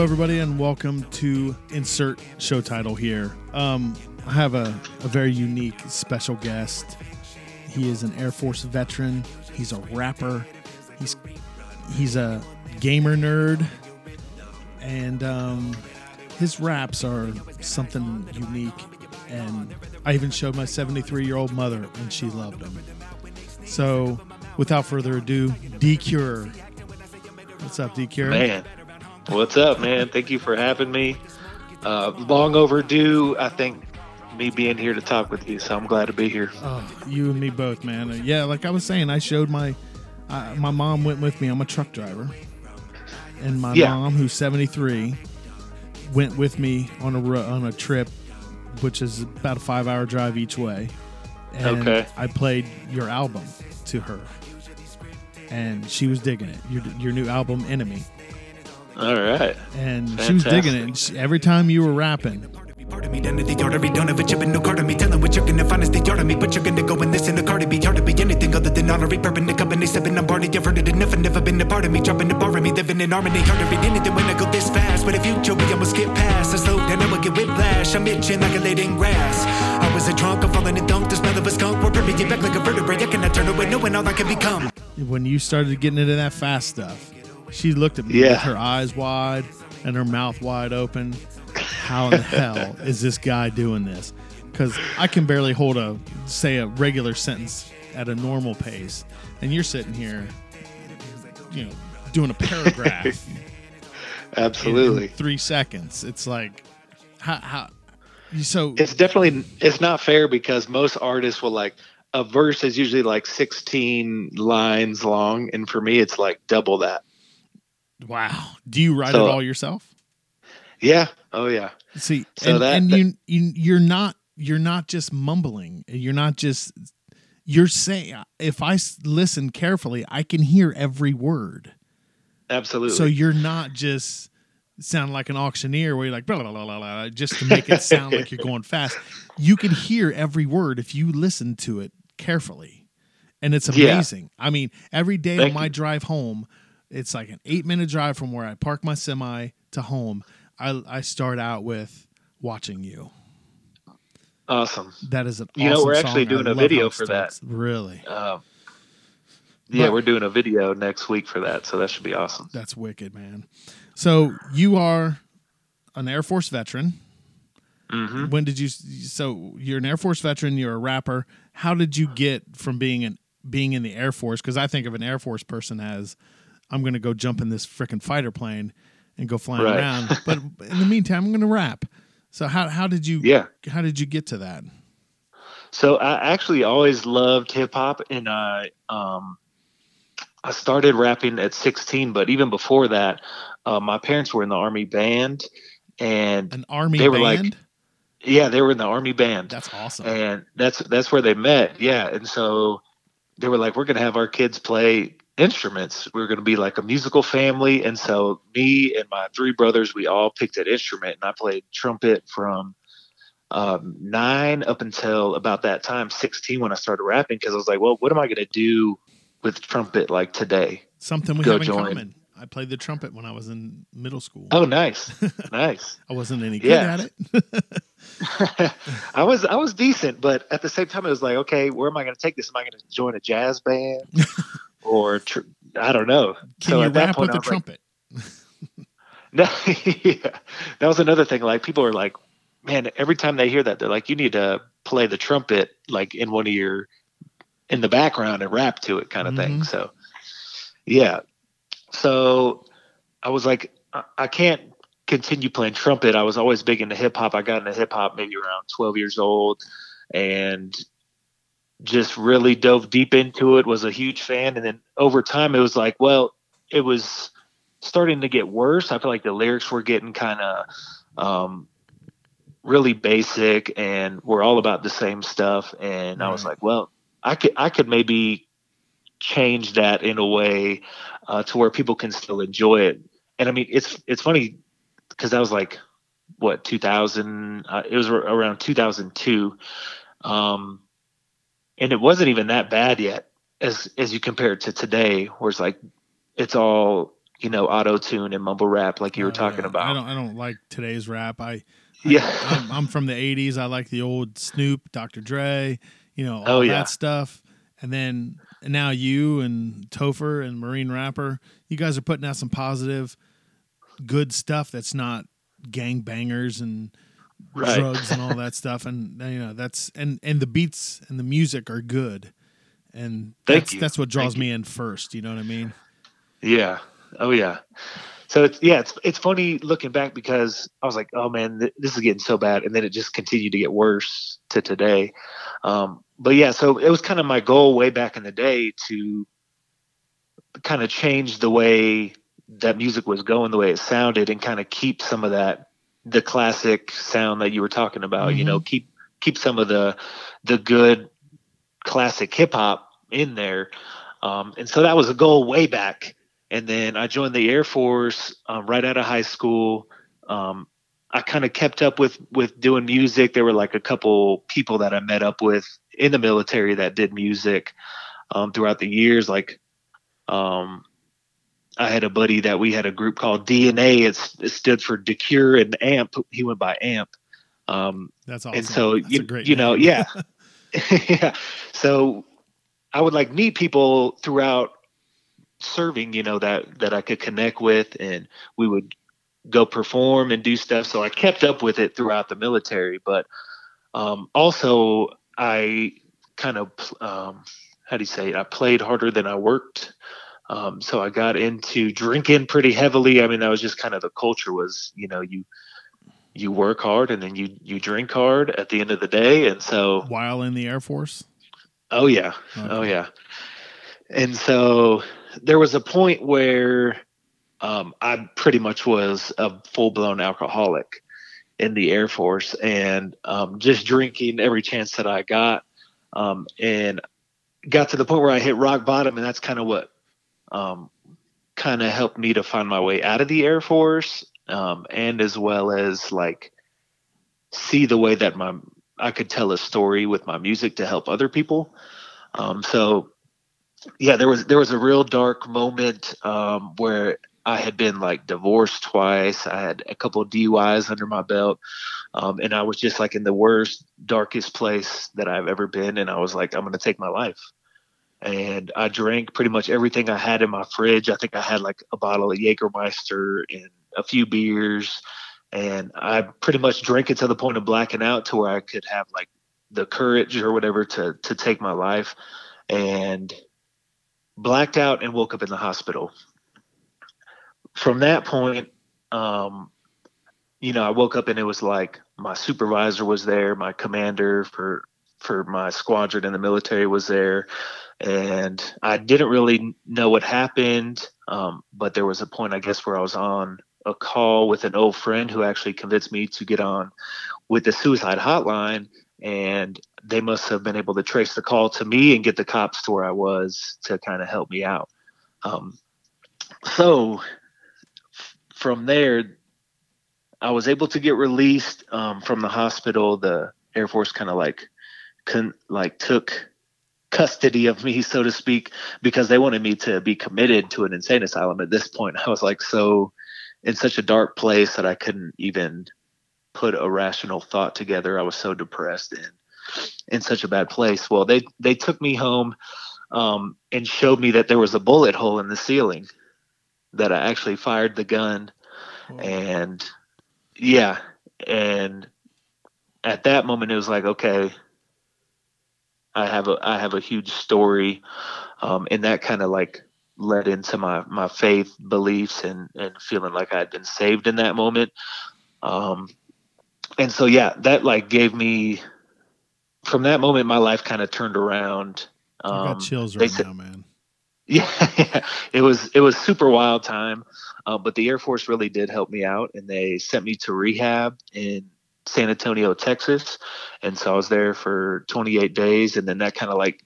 [0.00, 3.36] Everybody, and welcome to Insert Show Title here.
[3.52, 3.94] Um,
[4.26, 4.68] I have a,
[5.04, 6.96] a very unique special guest.
[7.68, 9.22] He is an Air Force veteran.
[9.52, 10.46] He's a rapper.
[10.98, 11.16] He's
[11.92, 12.40] he's a
[12.80, 13.62] gamer nerd,
[14.80, 15.76] and um,
[16.38, 18.72] his raps are something unique.
[19.28, 19.74] And
[20.06, 22.82] I even showed my 73 year old mother, and she loved them.
[23.66, 24.18] So,
[24.56, 26.46] without further ado, Decure.
[27.60, 28.30] What's up, Decure?
[28.30, 28.64] Man,
[29.28, 30.08] what's up, man?
[30.08, 31.16] Thank you for having me.
[31.84, 33.82] Uh, long overdue, I think,
[34.36, 35.58] me being here to talk with you.
[35.58, 36.50] So I'm glad to be here.
[36.62, 38.10] Oh, you and me both, man.
[38.10, 39.74] Uh, yeah, like I was saying, I showed my
[40.28, 41.48] uh, my mom went with me.
[41.48, 42.28] I'm a truck driver,
[43.42, 43.88] and my Yeah.
[43.94, 45.16] mom, who's 73,
[46.14, 48.08] went with me on a on a trip,
[48.80, 50.88] which is about a five hour drive each way.
[51.54, 52.06] And Okay.
[52.16, 53.42] I played your album
[53.86, 54.20] to her,
[55.50, 56.58] and she was digging it.
[56.70, 58.04] Your your new album, Enemy,
[58.96, 59.56] All right.
[59.76, 60.96] and she was digging it.
[60.96, 62.46] She, every time you were rapping,
[62.90, 64.84] Part of me, down to the artery, don't have a chip and no card of
[64.84, 64.96] me.
[64.96, 67.12] Telling what you're gonna find is the art of me, but you're gonna go and
[67.12, 67.78] listen to Cardi B.
[67.78, 69.16] Hard to be anything other than honorary.
[69.16, 70.50] Bourbon the company, sipping on Barney.
[70.52, 72.00] You've heard it enough and never been a part of me.
[72.00, 73.42] Dropping the bar of me, living in harmony.
[73.42, 75.04] Hard to read anything when I go this fast.
[75.04, 76.52] But if you joke me, I'ma skip past.
[76.52, 77.94] I slow down, I'ma get whiplash.
[77.94, 79.46] I'm itching like a laid in grass.
[79.46, 81.10] I was a drunk, I'm falling in dunk.
[81.10, 82.96] The smell of a skunk, we're ripping you back like a vertebrae.
[82.96, 84.68] I cannot turn away, knowing all I can become.
[85.06, 87.12] when you started getting into that fast stuff,
[87.50, 88.30] she looked at me Yeah.
[88.30, 89.44] with her eyes wide
[89.84, 91.14] and her mouth wide open.
[91.54, 94.12] How in the hell is this guy doing this?
[94.50, 99.04] Because I can barely hold a say a regular sentence at a normal pace,
[99.42, 100.28] and you're sitting here,
[101.52, 101.70] you know,
[102.12, 103.42] doing a paragraph in- in
[104.36, 105.08] Absolutely.
[105.08, 106.04] three seconds.
[106.04, 106.62] It's like
[107.18, 107.68] how how
[108.42, 111.74] so It's definitely it's not fair because most artists will like
[112.14, 117.02] a verse is usually like 16 lines long, and for me it's like double that.
[118.08, 118.52] Wow.
[118.68, 119.86] Do you write So- it all yourself?
[120.80, 121.08] Yeah.
[121.32, 121.70] Oh yeah.
[121.96, 125.84] See, So and, that- and that- you, you you're not you're not just mumbling.
[125.88, 126.72] You're not just
[127.44, 128.14] you're saying.
[128.38, 131.74] If I listen carefully, I can hear every word.
[132.48, 132.96] Absolutely.
[132.96, 134.30] So you're not just
[134.80, 137.68] sound like an auctioneer where you're like blah, blah, blah, blah, blah, just to make
[137.68, 138.96] it sound like you're going fast.
[139.38, 142.88] You can hear every word if you listen to it carefully,
[143.40, 143.92] and it's Yeah.
[143.94, 144.28] amazing.
[144.38, 145.70] I mean, every day Thank on my you.
[145.70, 146.46] drive home,
[146.90, 150.24] it's like an eight minute drive from where I park my semi to home.
[150.58, 152.06] I I start out with
[152.40, 153.10] watching you.
[154.48, 154.92] awesome.
[155.10, 156.34] That is an You know, we're actually song.
[156.42, 157.32] Doing a video for that.
[157.32, 157.40] starts.
[157.42, 158.42] Really, Um,
[159.68, 162.48] yeah, But- we're doing a video next week for that, so that should be awesome.
[162.52, 163.46] that's wicked, man.
[163.94, 165.20] So you are
[165.94, 166.94] an Air Force veteran.
[167.90, 168.68] hmm When did you?
[168.68, 170.56] So you're an Air Force veteran.
[170.56, 171.26] You're a rapper.
[171.52, 173.18] How did you get from being an
[173.48, 174.40] being in the Air Force?
[174.40, 176.16] Because I think of an Air Force person as
[176.70, 178.72] I'm going to go jump in this freaking fighter plane
[179.18, 179.76] and go flying Right.
[179.78, 180.08] around.
[180.24, 181.84] But in the meantime, I'm going to rap.
[182.30, 183.20] So how how did you?
[183.22, 183.46] Yeah.
[183.68, 184.62] How did you get to that?
[185.72, 189.36] So I actually always loved hip hop, and I um,
[190.44, 192.12] I started rapping at 16.
[192.12, 193.20] But even before that,
[193.66, 195.44] uh, my parents were in the army band,
[195.98, 197.54] and An army They were like-
[198.22, 200.06] yeah, they were in the army band, That's awesome.
[200.06, 201.80] and that's that's where they met.
[201.80, 202.82] Yeah, and so
[203.38, 206.08] they were like, we're gonna have our kids play instruments.
[206.12, 210.06] We're gonna be like a musical family, and so me and my three brothers, we
[210.06, 212.74] all picked an instrument, and I played trumpet from
[213.50, 217.66] um, nine up until about that time, 16, when I started rapping, because I was
[217.66, 218.98] like, well, what am I gonna do
[219.42, 220.82] with trumpet like today?
[220.98, 221.86] Something we Go have in join.
[221.86, 222.14] common.
[222.38, 224.48] I played the trumpet when I was in middle school.
[224.50, 225.12] Oh, nice,
[225.52, 225.98] nice.
[226.08, 226.94] I wasn't any good Yeah.
[226.94, 227.12] at it.
[229.14, 231.88] I was I was decent, but at the same time, it was like, okay, where
[231.90, 232.48] am I going to take this?
[232.50, 234.02] Am I going to join a jazz band,
[234.90, 235.40] or tr-
[235.76, 236.34] I don't know.
[236.60, 237.80] Can so you at that rap point, with a like, trumpet?
[239.32, 239.48] no,
[240.02, 240.38] yeah.
[240.80, 241.42] that was another thing.
[241.42, 242.16] Like people are like,
[242.64, 246.14] man, every time they hear that, they're like, you need to play the trumpet like
[246.14, 246.88] in one of your
[247.68, 249.60] in the background and rap to it, kind of thing.
[249.60, 249.66] Mhm.
[249.66, 249.92] So,
[250.84, 251.20] yeah.
[251.92, 252.64] So
[253.22, 254.60] I was like, I, I can't
[255.06, 256.16] continue playing trumpet.
[256.16, 257.36] I was always big into hip hop.
[257.36, 259.62] I got into hip hop maybe around 12 years old
[260.12, 260.74] and
[261.82, 264.56] just really dove deep into it, was a huge fan.
[264.56, 266.34] And then over time, it was like, well,
[266.70, 267.30] it was
[267.80, 268.92] starting to get worse.
[268.92, 270.66] I feel like the lyrics were getting kind of
[271.16, 271.68] um,
[272.62, 275.74] really basic and we're all about the same stuff.
[275.80, 276.90] And I was like, well,
[277.22, 278.46] I could, I could maybe
[279.18, 280.82] change that in a way
[281.26, 283.00] uh, to where people can still enjoy it.
[283.38, 284.58] And I mean, it's, it's funny
[285.08, 285.78] because that was like
[286.38, 289.56] what 2000 uh, it was around 2002
[290.22, 290.80] um,
[291.80, 293.28] and it wasn't even that bad yet
[293.60, 295.78] as as you compare it to today where it's like
[296.36, 299.66] it's all you know auto tune and mumble rap like you were Oh, talking yeah.
[299.66, 300.06] about I don't.
[300.06, 301.40] I don't like today's rap.
[301.40, 301.52] I.
[301.52, 301.64] I
[302.04, 303.58] yeah I'm, I'm from the '80s.
[303.58, 305.20] I like the old Snoop, Dr.
[305.20, 305.78] Dre,
[306.14, 306.72] you know, all Oh, yeah.
[306.78, 307.42] that stuff.
[307.82, 312.36] And then and now you and Topher and Marine Rapper, you guys are putting out
[312.36, 313.16] some positive,
[314.06, 315.26] good stuff that's not
[315.70, 316.90] gang bangers and
[317.54, 317.78] Right.
[317.78, 318.86] drugs and all that stuff.
[318.86, 322.32] And you know that's and and the beats and the music are good.
[322.92, 323.80] And that's you.
[323.80, 325.14] that's what draws Thank me in first.
[325.14, 325.72] You know what I mean?
[326.42, 326.78] Yeah.
[327.18, 327.58] Oh yeah.
[328.28, 331.74] So it's yeah, it's it's funny looking back because I was like, oh man, th-
[331.78, 335.12] this is getting so bad, and then it just continued to get worse to today.
[335.64, 338.72] Um, but yeah, so it was kind of my goal way back in the day
[338.86, 339.26] to
[340.62, 342.12] kind of change the way
[342.60, 345.69] that music was going, the way it sounded, and kind of keep some of that
[346.10, 348.34] the classic sound that you were talking about.
[348.34, 348.88] You know, keep
[349.20, 349.96] keep some of the
[350.44, 351.08] the good
[351.84, 353.70] classic hip hop in there.
[354.22, 356.14] Um, and so that was a goal way back.
[356.50, 359.86] And then I joined the Air Force um, right out of high school.
[360.28, 360.66] Um,
[361.12, 363.34] I kind of kept up with with doing music.
[363.34, 365.66] There were like a couple people that I met up with
[365.96, 367.72] in the military that did music
[368.30, 369.28] um, throughout the years.
[369.28, 369.60] Like
[370.28, 370.84] um,
[371.78, 374.00] I had a buddy that we had a group called DNA.
[374.00, 376.14] It's, it stood for Decure and Amp.
[376.30, 377.10] He went by Amp.
[377.70, 378.58] Um, That's awesome.
[378.58, 380.04] and so That's a you, great you know yeah
[381.08, 381.34] yeah
[381.72, 382.24] so
[382.92, 384.72] i would like meet people throughout
[385.60, 388.94] serving you know that that i could connect with and we would
[389.48, 393.26] go perform and do stuff so i kept up with it throughout the military but
[393.94, 395.08] um also
[395.38, 395.92] i
[396.36, 396.70] kind of
[397.00, 397.44] um
[397.84, 398.36] how do you say it?
[398.36, 399.92] i played harder than i worked
[400.50, 403.22] um, so I got into drinking pretty heavily.
[403.22, 405.44] I mean, that was just kind of the culture was, you know, you
[406.34, 409.48] you work hard and then you you drink hard at the end of the day
[409.48, 411.24] and so While in the Air Force.
[411.90, 413.06] oh yeah oh yeah
[414.08, 415.02] and so
[415.42, 417.00] there was a point where
[417.60, 421.02] um, i pretty much was a full-blown alcoholic
[421.58, 425.64] in the air force and um, just drinking every chance that i got
[426.12, 427.00] um, and
[427.68, 429.89] got to the point where i hit rock bottom and that's kind of what
[430.50, 430.90] um,
[431.56, 435.20] kind of helped me to find my way out of the air force um, and
[435.20, 436.52] as well as like
[437.52, 438.54] see the way that my
[438.98, 441.74] I could tell a story with my music to help other people.
[442.34, 443.12] Um, so
[443.98, 448.26] yeah, there was there was a real dark moment um, where I had been like
[448.26, 449.46] divorced twice.
[449.46, 451.58] I had a couple of DUIs under my belt,
[452.12, 455.96] um, and I was just like in the worst, darkest place that I've ever been.
[455.96, 457.38] And I was like, I'm going to take my life.
[458.22, 461.08] And I drank pretty much everything I had in my fridge.
[461.08, 465.00] I think I had like a bottle of Jägermeister and a few beers,
[465.52, 468.60] and I pretty much drank it to the point of blacking out to where I
[468.60, 469.28] could have like
[469.70, 472.14] the courage or whatever to to take my life,
[472.68, 473.32] and
[474.36, 476.12] blacked out and woke up in the hospital.
[477.74, 478.68] From that point,
[479.12, 479.70] um,
[480.60, 484.44] you know, I woke up and it was like my supervisor was there, my commander
[484.44, 484.84] for
[485.18, 487.46] for my squadron in the military was there,
[488.00, 491.06] and I didn't really know what happened.
[491.28, 494.64] Um, but there was a point, I guess, where I was on a call with
[494.64, 496.90] an old friend who actually convinced me to get on
[497.48, 498.88] with the suicide hotline,
[499.22, 502.44] and they must have been able to trace the call to me and get the
[502.44, 504.88] cops to where I was to kind of help me out.
[505.44, 505.78] Um,
[506.64, 507.20] so
[508.54, 509.38] from there,
[510.40, 513.18] I was able to get released um, from the hospital.
[513.18, 514.68] The Air Force kind of like,
[515.26, 516.49] con- like took
[517.10, 518.70] custody of me, so to speak,
[519.02, 521.60] because they wanted me to be committed to an insane asylum.
[521.60, 523.12] At this point, I was like so
[523.62, 525.86] in such a dark place that I couldn't even
[526.54, 528.18] put a rational thought together.
[528.18, 529.30] I was so depressed and
[530.08, 531.08] in such a bad place.
[531.10, 532.56] Well, they they took me home
[533.12, 536.06] um, and showed me that there was a bullet hole in the ceiling.
[536.94, 538.50] That I actually fired the gun,
[539.20, 539.84] and
[540.56, 540.98] yeah,
[541.46, 542.08] and
[543.04, 544.50] at that moment it was like, okay,
[546.14, 548.02] I have a I have a huge story,
[548.62, 549.82] um, and that kind of like
[550.16, 554.36] led into my my faith beliefs and and feeling like I had been saved in
[554.36, 554.92] that moment.
[555.62, 556.08] Um,
[556.98, 558.80] and so yeah, that like gave me
[559.84, 562.06] from that moment my life kind of turned around.
[562.44, 563.84] I Um, got chills right said- now, man.
[564.50, 567.22] yeah, yeah, it was it was super wild time,
[567.66, 570.52] uh, but the Air Force really did help me out, and they sent me to
[570.52, 571.70] rehab in
[572.06, 573.38] San Antonio, Texas,
[573.82, 576.84] and so I was there for 28 days, and then that kind of like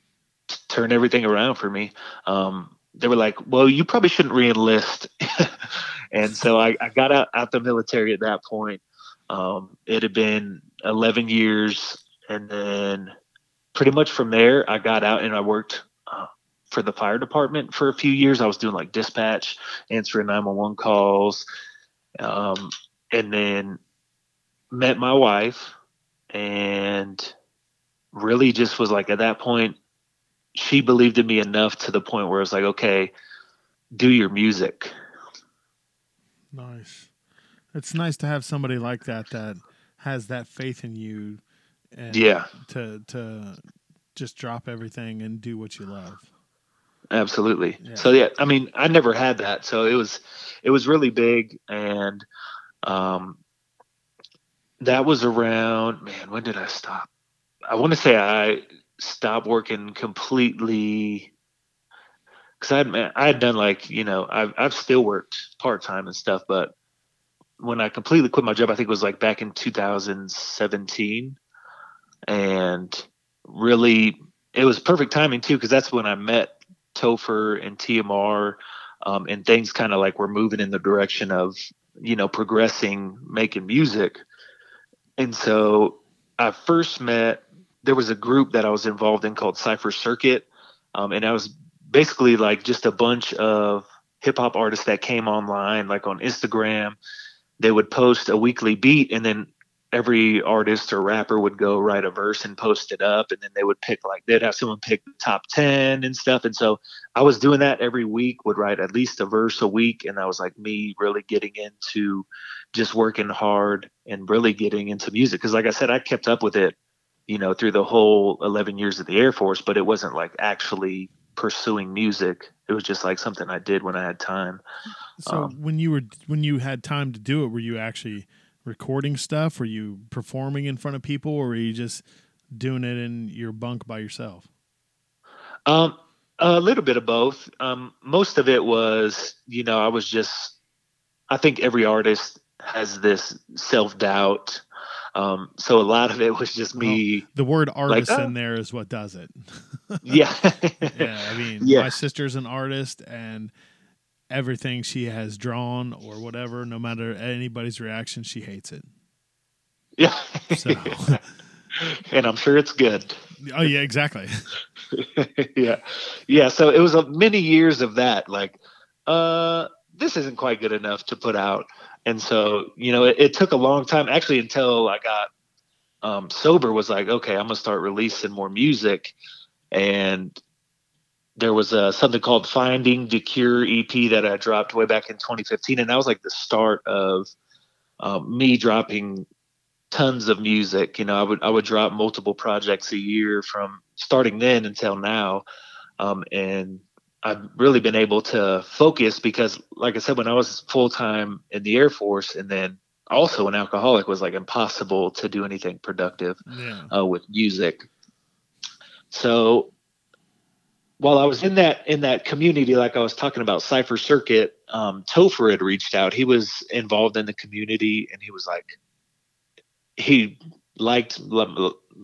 [0.68, 1.92] turned everything around for me.
[2.26, 5.08] Um, they were like, "Well, you probably shouldn't reenlist,"
[6.12, 8.82] and so I, I got out out the military at that point.
[9.30, 11.96] Um, it had been 11 years,
[12.28, 13.12] and then
[13.74, 16.26] pretty much from there, I got out and I worked uh,
[16.66, 18.40] for the fire department for a few years.
[18.40, 19.58] I was doing like dispatch,
[19.90, 21.46] answering 911 calls,
[22.18, 22.70] um,
[23.12, 23.78] and then
[24.74, 25.70] met my wife,
[26.30, 27.34] and
[28.12, 29.76] really just was like at that point,
[30.54, 33.12] she believed in me enough to the point where it's like, okay,
[33.94, 34.90] do your music.
[36.52, 37.08] Nice.
[37.74, 39.56] It's nice to have somebody like that that
[39.98, 41.38] has that faith in you
[41.96, 42.46] and Yeah.
[42.68, 43.56] to to
[44.14, 46.18] just drop everything and do what you love.
[47.10, 47.78] Absolutely.
[47.82, 47.96] Yeah.
[47.96, 50.20] So yeah, I mean, I never had that, so it was
[50.62, 52.24] it was really big, and
[52.84, 53.38] um,
[54.80, 56.30] that was around man.
[56.30, 57.08] When did I stop?
[57.68, 58.62] I want to say I
[59.00, 61.32] stopped working completely
[62.60, 66.06] because I had I had done like you know I've I've still worked part time
[66.06, 66.74] and stuff, but
[67.58, 71.36] when I completely quit my job, I think it was like back in 2017,
[72.26, 73.06] and
[73.46, 74.16] really
[74.52, 76.50] it was perfect timing too because that's when I met
[76.94, 78.54] Topher and TMR,
[79.04, 81.56] um, and things kind of like were moving in the direction of
[82.00, 84.18] you know progressing, making music.
[85.16, 85.98] And so
[86.38, 87.42] I first met.
[87.82, 90.46] There was a group that I was involved in called Cipher Circuit,
[90.94, 91.48] um, and I was
[91.90, 93.86] basically like just a bunch of
[94.20, 96.96] hip hop artists that came online, like on Instagram.
[97.60, 99.48] They would post a weekly beat, and then
[99.94, 103.50] every artist or rapper would go write a verse and post it up and then
[103.54, 106.44] they would pick like they'd have someone pick the top 10 and stuff.
[106.44, 106.80] And so
[107.14, 110.18] i was doing that every week would write at least a verse a week and
[110.18, 112.26] that was like me really getting into
[112.72, 115.40] just working hard and really getting into music.
[115.40, 116.74] Because like i said i kept up with it
[117.28, 120.32] you know through the whole 11 years of the air force but it wasn't like
[120.38, 122.52] actually pursuing music.
[122.68, 124.60] It was just like something i did when i had time.
[125.20, 128.26] So Um, when you were when you had time to do it, were you actually
[128.64, 129.58] recording stuff?
[129.58, 132.02] Were you performing in front of people, or were you just
[132.56, 134.48] doing it in your bunk by yourself?
[135.66, 135.96] Um,
[136.38, 137.48] a little bit of both.
[137.60, 140.52] Um, most of it was, you know, I was just.
[141.30, 144.60] I think every artist has this self doubt.
[145.14, 147.26] Um, so a lot of it was just me.
[147.34, 148.24] The word artist oh.
[148.24, 149.30] in there is what does it.
[150.02, 150.32] Yeah.
[150.98, 151.82] yeah, I mean, Yeah.
[151.82, 153.52] my sister's an artist, and
[154.30, 158.84] everything she has drawn or whatever, no matter anybody's reaction, she hates it.
[159.98, 160.14] yeah.
[160.56, 160.70] So,
[162.12, 163.14] and I'm sure it's good.
[163.54, 164.26] oh yeah, exactly.
[165.56, 165.80] yeah.
[166.26, 166.48] Yeah.
[166.48, 168.28] So it was a many years of that.
[168.28, 168.58] Like,
[169.06, 171.66] uh, this isn't quite good enough to put out.
[172.06, 175.28] And so, you know, it, it took a long time actually until I got
[176.02, 179.14] um, sober was like, okay, I'm gonna start releasing more music.
[179.72, 180.38] And
[181.36, 185.16] there was uh, something called Finding the Cure EP that I dropped way back in
[185.16, 185.78] 2015.
[185.80, 187.26] And that was like the start of
[188.00, 189.26] um, me dropping
[189.90, 190.98] tons of music.
[190.98, 194.96] You know, I would I would drop multiple projects a year from starting then until
[194.96, 195.44] now,
[195.98, 196.80] um, and
[197.22, 201.40] I've really been able to focus because, like I said, when I was full time
[201.50, 202.78] in the Air Force and then
[203.10, 206.82] also an alcoholic, was like impossible to do anything productive Yeah.
[206.96, 207.88] uh, with music.
[209.10, 209.72] So
[210.98, 214.54] while I was in that in that community, like I was talking about Cipher Circuit,
[214.68, 216.12] um, Topher had reached out.
[216.12, 218.66] He was involved in the community, and he was like,
[219.96, 220.38] he
[220.78, 221.20] liked,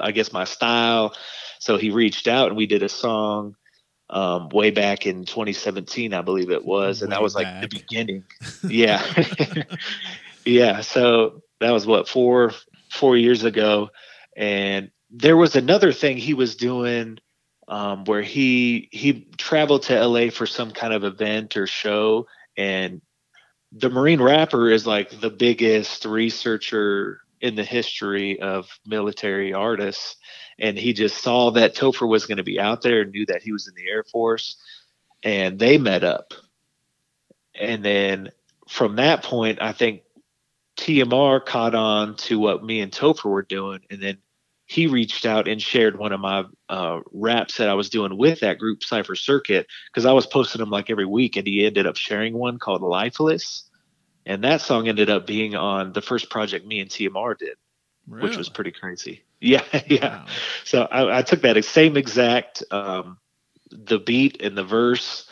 [0.01, 1.15] I guess, my style.
[1.61, 3.55] So he reached out, and we did a song
[4.11, 7.63] um, way back in 2017, I believe it was, and that Way was like back.
[7.63, 8.25] the beginning.
[8.69, 9.03] yeah,
[10.45, 10.81] yeah.
[10.81, 12.53] So that was what four
[12.91, 13.91] four years ago,
[14.37, 17.19] and there was another thing he was doing
[17.71, 23.01] um, where he he traveled to LA for some kind of event or show, and
[23.73, 30.17] the Marine Rapper is like the biggest researcher in the history of military artists,
[30.59, 33.53] and he just saw that Topher was going to be out there knew that he
[33.53, 34.57] was in the Air Force,
[35.23, 36.35] and they met up,
[37.55, 38.31] and then
[38.69, 40.03] from that point, I think
[40.77, 44.19] TMR caught on to what me and Topher were doing, and then
[44.71, 48.39] he reached out and shared one of my uh, raps that I was doing with
[48.39, 51.89] that group Cipher Circuit because I was posting them like every week, and he ended
[51.89, 53.69] up sharing one called "Lifeless,"
[54.25, 57.57] and that song ended up being on the first project me and TMR did,
[58.07, 59.25] which was pretty crazy.
[59.43, 60.19] Yeah, yeah.
[60.19, 60.27] Wow.
[60.65, 63.17] So I, I took that same exact um,
[63.71, 65.27] the beat and the verse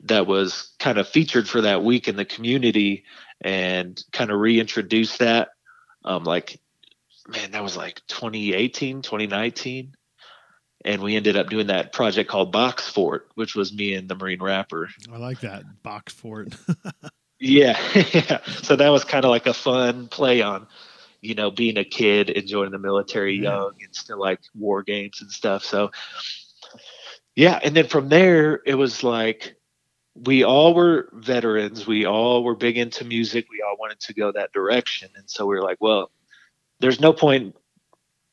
[0.00, 3.04] that was kind of featured for that week in the community
[3.40, 5.50] and kind of reintroduced that.
[6.04, 6.58] Um, like,
[7.28, 9.94] man, that was like 2018, 2019.
[10.84, 14.16] And we ended up doing that project called Box Fort, which was me and the
[14.16, 14.88] Marine Rapper.
[15.12, 16.54] I like that box fort.
[17.44, 17.76] Yeah,
[18.12, 18.38] yeah.
[18.62, 20.68] So that was kind of like a fun play on,
[21.20, 23.42] you know, being a kid and joining the military Yeah.
[23.50, 25.64] young and still like war games and stuff.
[25.64, 25.90] So,
[27.34, 27.58] yeah.
[27.64, 29.56] And then from there, it was like
[30.14, 31.84] we all were veterans.
[31.84, 33.46] We all were big into music.
[33.50, 35.08] We all wanted to go that direction.
[35.16, 36.12] And so we were like, well,
[36.82, 37.56] there's no point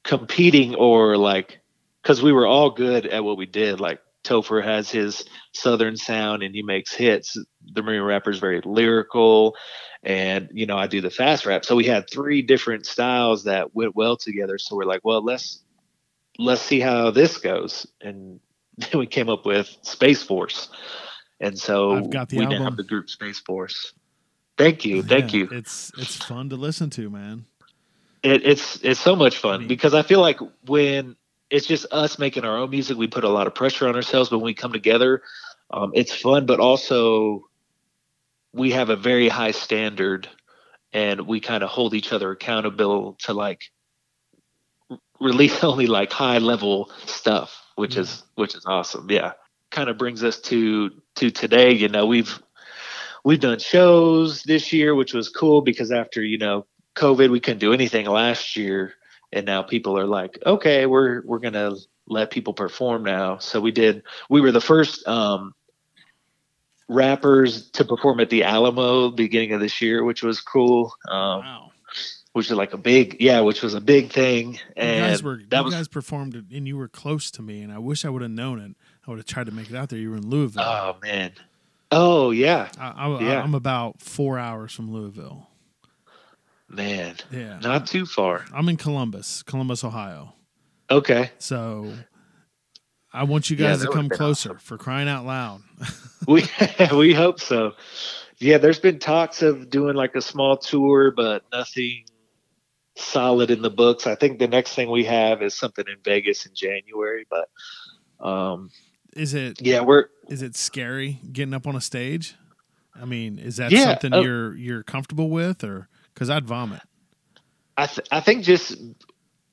[0.03, 1.60] competing or like,
[2.03, 3.79] because we were all good at what we did.
[3.79, 7.38] Like, Topher has his southern sound and he makes hits.
[7.74, 9.56] The Marine rapper is very lyrical,
[10.03, 11.63] and you know I do the fast rap.
[11.63, 14.58] So we had three different styles that went well together.
[14.58, 15.63] So we're like, well, let's
[16.38, 18.39] let's see how this goes, and
[18.77, 20.70] then we came up with Space Force,
[21.39, 22.63] and so I've got the we now album.
[22.63, 23.94] have the group Space Force.
[24.58, 25.50] Thank you, thank Yeah, you.
[25.51, 27.46] It's it's fun to listen to, man.
[28.24, 31.16] It, it's it's so much fun because I feel like when
[31.50, 34.30] it's just us making our own music, we put a lot of pressure on ourselves.
[34.30, 35.24] But when we come together,
[35.72, 37.46] um, it's fun, but also
[38.54, 40.28] we have a very high standard,
[40.94, 43.62] and we kind of hold each other accountable to like
[45.20, 49.10] release only like high level stuff, which is which is awesome.
[49.10, 49.34] Yeah,
[49.72, 51.72] kind of brings us to to today.
[51.72, 52.40] You know, we've
[53.24, 56.66] we've done shows this year, which was cool because after you know
[57.00, 58.94] COVID, we couldn't do anything last year,
[59.32, 61.72] and now people are like, okay, we're we're gonna
[62.08, 63.38] let people perform now.
[63.38, 64.03] So we did.
[64.29, 65.53] We were the first um,
[66.88, 70.94] rappers to perform at the Alamo beginning of this year, which was cool.
[71.10, 71.65] Um, Wow.
[72.34, 74.53] Which is like a big, yeah, which was a big thing.
[74.53, 77.63] You And guys were that you was guys performed and you were close to me
[77.63, 78.75] and I wish I would have known it.
[79.06, 79.98] I would have tried to make it out there.
[79.98, 80.62] You were in Louisville.
[80.63, 81.32] oh man,
[81.91, 83.41] oh yeah, I, I, yeah.
[83.41, 85.49] I'm about four hours from Louisville.
[86.70, 87.60] Man, Yeah.
[87.60, 88.46] not too far.
[88.54, 90.34] I'm in Columbus, Columbus, Ohio.
[90.92, 91.94] Okay, So
[93.14, 95.62] I want you guys that to come closer for crying out loud.
[96.27, 96.46] we
[96.96, 97.74] we hope so.
[98.40, 102.05] Yeah, there's been talks of doing like a small tour, but nothing
[102.96, 104.08] solid in the books.
[104.08, 107.50] I think the next thing we have is something in Vegas in January, but
[108.25, 108.70] um,
[109.16, 112.36] Is it yeah, we're is it scary getting up on a stage?
[113.00, 114.22] I mean, is that Yeah, something oh.
[114.22, 115.88] you're you're comfortable with, or
[116.20, 116.82] because I'd vomit?
[117.77, 118.75] I th- I think just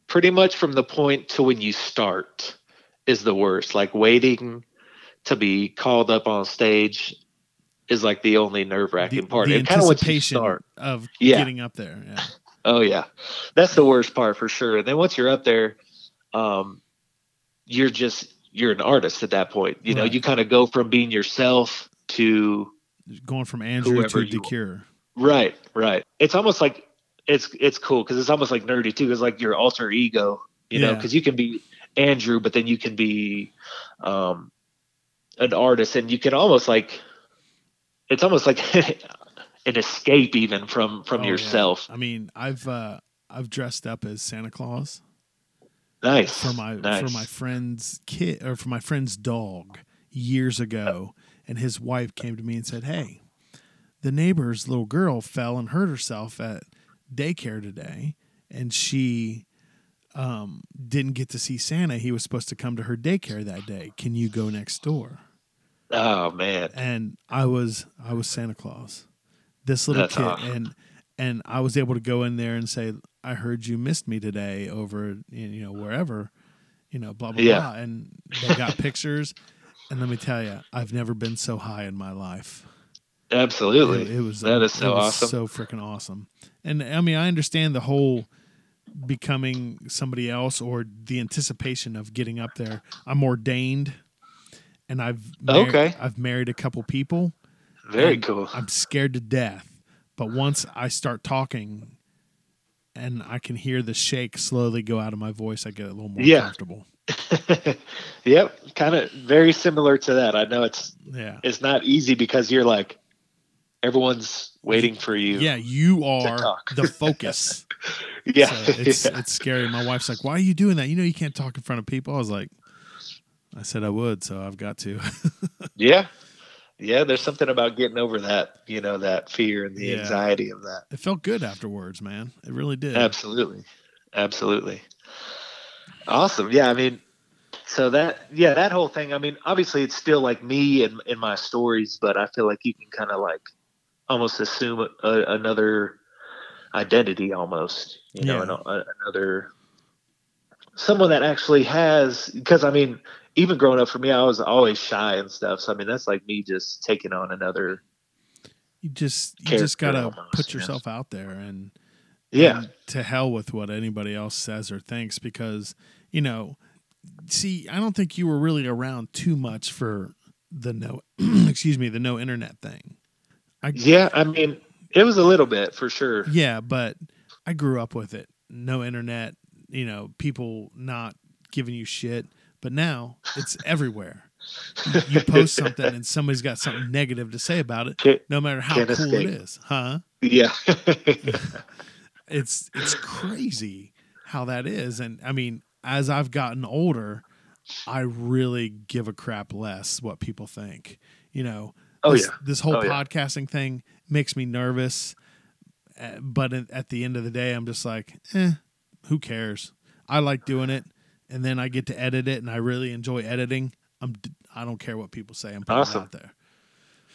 [0.08, 2.56] pretty much from the point to when you start
[3.06, 3.74] is the worst.
[3.76, 4.64] Like waiting
[5.24, 7.14] to be called up on stage
[7.88, 9.46] is like the only nerve wracking part.
[9.46, 10.64] the And kind of anticipation start.
[10.76, 11.36] of Yeah.
[11.38, 12.02] getting up there.
[12.04, 12.20] Yeah.
[12.64, 13.04] Oh yeah,
[13.54, 14.78] that's the worst part for sure.
[14.78, 15.76] And then once you're up there,
[16.34, 16.82] um,
[17.64, 19.78] you're just you're an artist at that point.
[19.84, 22.72] You know, you kind of go from being yourself to
[23.24, 24.82] Going from Andrew to Decure.
[25.16, 26.04] Right, right.
[26.18, 26.86] It's almost like
[27.26, 29.10] it's it's cool because it's almost like nerdy too.
[29.10, 31.62] It's like your alter ego, you know, because you can be
[31.96, 33.52] Andrew, but then you can be
[34.00, 34.50] um,
[35.38, 37.00] an artist, and you can almost like
[38.08, 38.58] it's almost like
[39.66, 41.30] an escape even from from Oh, yeah.
[41.30, 41.86] yourself.
[41.90, 45.02] I mean, I've uh, I've dressed up as Santa Claus
[46.02, 47.00] Nice for my nice.
[47.00, 49.78] for my friend's kid or for my friend's dog
[50.10, 51.14] years ago,
[51.48, 53.22] and his wife came to me and said, "Hey,
[54.02, 56.62] the neighbor's little girl fell and hurt herself at
[57.14, 58.14] daycare today,
[58.50, 59.44] and she."
[60.14, 61.98] Um, didn't get to see Santa.
[61.98, 63.92] He was supposed to come to her daycare that day.
[63.98, 65.18] Can you go next door?
[65.90, 66.70] Oh man.
[66.74, 69.06] and I was I was Santa Claus.
[69.66, 70.50] This little That's kid awesome.
[70.52, 70.74] and
[71.18, 74.18] and I was able to go in there and say, I heard you missed me
[74.18, 76.30] today over you know wherever,
[76.90, 77.60] you know, blah blah Yeah.
[77.60, 77.74] blah.
[77.74, 78.08] And
[78.40, 79.34] they got pictures.
[79.90, 82.66] And let me tell you, I've never been so high in my life.
[83.30, 84.02] Absolutely.
[84.02, 85.28] It, it was That is so awesome.
[85.28, 86.28] so freaking awesome.
[86.64, 88.26] And I mean, I understand the whole
[89.06, 92.82] becoming somebody else or the anticipation of getting up there.
[93.06, 93.92] I'm ordained,
[94.88, 95.94] and I've mar- Okay.
[96.00, 97.32] I've married a couple people.
[97.90, 98.48] Very cool.
[98.54, 99.70] I'm scared to death.
[100.16, 101.96] But once I start talking
[102.94, 105.90] and I can hear the shake slowly go out of my voice, I get a
[105.92, 106.40] little more Yeah.
[106.42, 106.86] comfortable.
[108.24, 108.58] yep.
[108.74, 110.34] Kind of very similar to that.
[110.34, 111.38] I know it's Yeah.
[111.42, 112.98] it's not easy because you're like
[113.86, 115.38] everyone's waiting for you.
[115.38, 117.64] Yeah, you are the focus.
[118.24, 118.46] Yeah.
[118.46, 119.18] So it's yeah.
[119.20, 119.68] it's scary.
[119.68, 120.88] My wife's like, "Why are you doing that?
[120.88, 122.48] You know you can't talk in front of people." I was like,
[123.56, 124.98] "I said I would, so I've got to."
[125.76, 126.06] yeah.
[126.80, 130.00] Yeah, there's something about getting over that, you know, that fear and the Yeah.
[130.00, 130.84] anxiety of that.
[130.90, 132.32] it felt good afterwards, man.
[132.44, 132.96] It really did.
[132.96, 133.62] Absolutely.
[134.12, 134.82] Absolutely.
[136.08, 136.50] Awesome.
[136.50, 137.00] Yeah, I mean
[137.66, 141.18] so that yeah, that whole thing, I mean, obviously it's still like me and in
[141.18, 143.42] my stories, but I feel like you can kind of like
[144.08, 145.96] almost assume a, another
[146.74, 148.42] identity almost, you know, Yeah.
[148.42, 149.50] an, a, another
[150.76, 153.00] someone that actually has because I mean,
[153.36, 155.60] even growing up for me, I was always shy and stuff.
[155.60, 157.82] So I mean, that's like me just taking on another
[158.82, 161.70] You just you just gotta almost, put yourself out there and
[162.32, 162.58] Yeah.
[162.58, 165.74] And to hell with what anybody else says or thinks because,
[166.10, 166.56] you know,
[167.26, 170.14] see, I don't think you were really around too much for
[170.50, 171.00] the no
[171.48, 172.95] excuse me, the no internet thing.
[173.66, 176.28] I Yeah, I mean, it was a little bit for sure.
[176.30, 176.96] yeah, but
[177.46, 178.28] I grew up with it.
[178.48, 179.34] No internet,
[179.68, 181.16] you know, people not
[181.50, 182.26] giving you shit,
[182.60, 184.22] but now it's everywhere.
[185.08, 188.60] You post something and somebody's got something negative to say about it, Can't- no matter
[188.60, 189.28] how cool it escape.
[189.28, 189.98] is, huh?
[190.22, 190.52] Yeah.
[192.28, 193.92] it's it's crazy
[194.26, 197.22] how that is and i mean as i've gotten older
[197.86, 200.98] i really give a crap less what people think
[201.32, 202.34] you know Oh, this, yeah.
[202.44, 202.90] this whole Oh, yeah.
[203.04, 205.14] podcasting thing makes me nervous
[206.00, 208.52] uh, but at the end of the day i'm just like eh
[209.06, 209.72] who cares
[210.08, 210.84] i like doing it
[211.30, 214.14] and then i get to edit it and i really enjoy editing i'm
[214.54, 216.02] i don't care what people say i'm putting Awesome.
[216.02, 216.32] it out there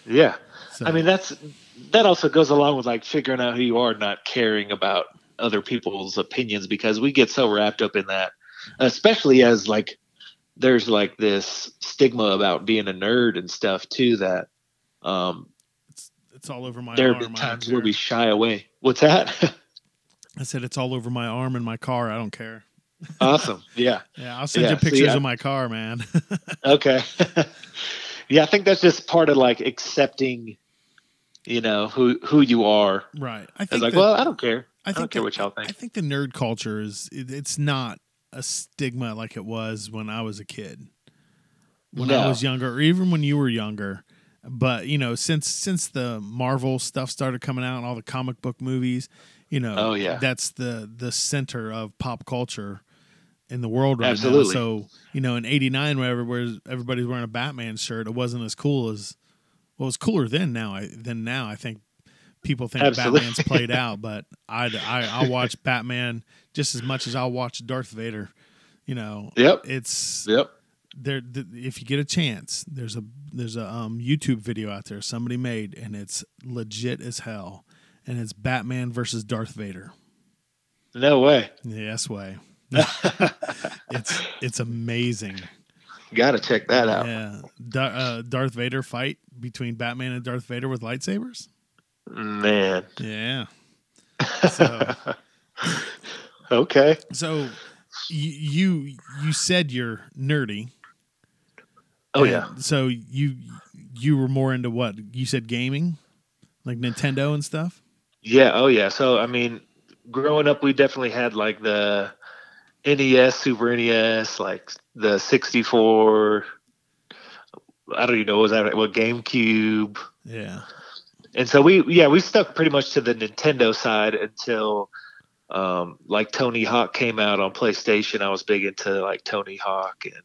[0.08, 0.36] yeah.
[0.74, 1.32] so, I mean, that's
[1.92, 5.06] that also goes along with like figuring out who you are, not caring about
[5.38, 8.32] other people's opinions because we get so wrapped up in that,
[8.80, 10.00] especially as like
[10.58, 14.48] there's like this stigma about being a nerd and stuff too that
[15.04, 15.50] um
[15.90, 18.68] it's, it's all over my there arm have been times where we shy away.
[18.82, 19.54] What's that?
[20.40, 22.10] I said it's all over my arm in my car.
[22.12, 22.64] I don't care.
[23.20, 23.64] awesome.
[23.76, 24.02] Yeah.
[24.18, 26.04] Yeah, I'll send Yeah, you pictures I- of my car, man.
[26.66, 27.02] Okay.
[28.30, 30.58] yeah, I think that's just part of like accepting,
[31.46, 33.04] you know, who who you are.
[33.20, 33.50] right.
[33.58, 34.68] I It's think like, that- well, I don't care.
[34.86, 35.70] I I, don't think care that- what y'all think.
[35.70, 38.00] I think the nerd culture is it, it's not
[38.32, 40.88] a stigma like it was when I was a kid.
[41.94, 44.06] When I was younger or even when you were younger.
[44.44, 48.42] But, you know, since since the Marvel stuff started coming out and all the comic
[48.42, 49.08] book movies,
[49.50, 50.18] you know, Oh, yeah.
[50.18, 52.82] that's the the center of pop culture
[53.50, 54.46] in the world right Absolutely.
[54.46, 54.52] now.
[54.54, 58.56] So, you know, in 89 whenever where everybody's wearing a Batman shirt, it wasn't as
[58.56, 59.16] cool as
[59.78, 61.48] well, it's cooler then now I than now.
[61.48, 61.80] I think
[62.44, 63.20] people think Absolutely.
[63.20, 66.24] Batman's played out, but I, I I'll watch Batman
[66.54, 68.30] just as much as I'll watch Darth Vader.
[68.88, 69.62] You know, Yep.
[69.66, 70.50] it's Yep.
[70.96, 71.22] There.
[71.22, 75.02] th- If you get a chance, there's a there's a um, YouTube video out there
[75.02, 77.66] somebody made, and it's legit as hell,
[78.06, 79.92] and it's Batman versus Darth Vader.
[80.94, 81.50] No way.
[81.64, 82.38] Yes way.
[83.92, 85.40] it's it's amazing.
[86.14, 87.06] Got to check that out.
[87.06, 87.42] Yeah,
[87.82, 91.48] uh, Darth Vader fight between Batman and Darth Vader with lightsabers.
[92.10, 92.86] Man.
[93.00, 93.46] Yeah.
[94.50, 94.94] So
[96.52, 96.98] Okay.
[97.14, 97.48] so
[98.10, 98.30] you
[98.84, 100.70] you you said you're nerdy.
[102.14, 102.46] Oh and yeah.
[102.58, 103.36] So you
[103.94, 104.96] you were more into what?
[105.14, 105.98] You said gaming,
[106.66, 107.82] like Nintendo and stuff.
[108.22, 108.52] Yeah.
[108.54, 108.90] Oh yeah.
[108.90, 109.62] So I mean,
[110.10, 112.12] growing up, we definitely had like the
[112.86, 116.46] NES, Super NES, like the 64.
[117.96, 120.62] I don't even know what was that what GameCube, Yeah.
[121.36, 124.90] and so we yeah we stuck pretty much to the Nintendo side until
[125.50, 128.22] um, like Tony Hawk came out on PlayStation.
[128.22, 130.24] I was big into like Tony Hawk and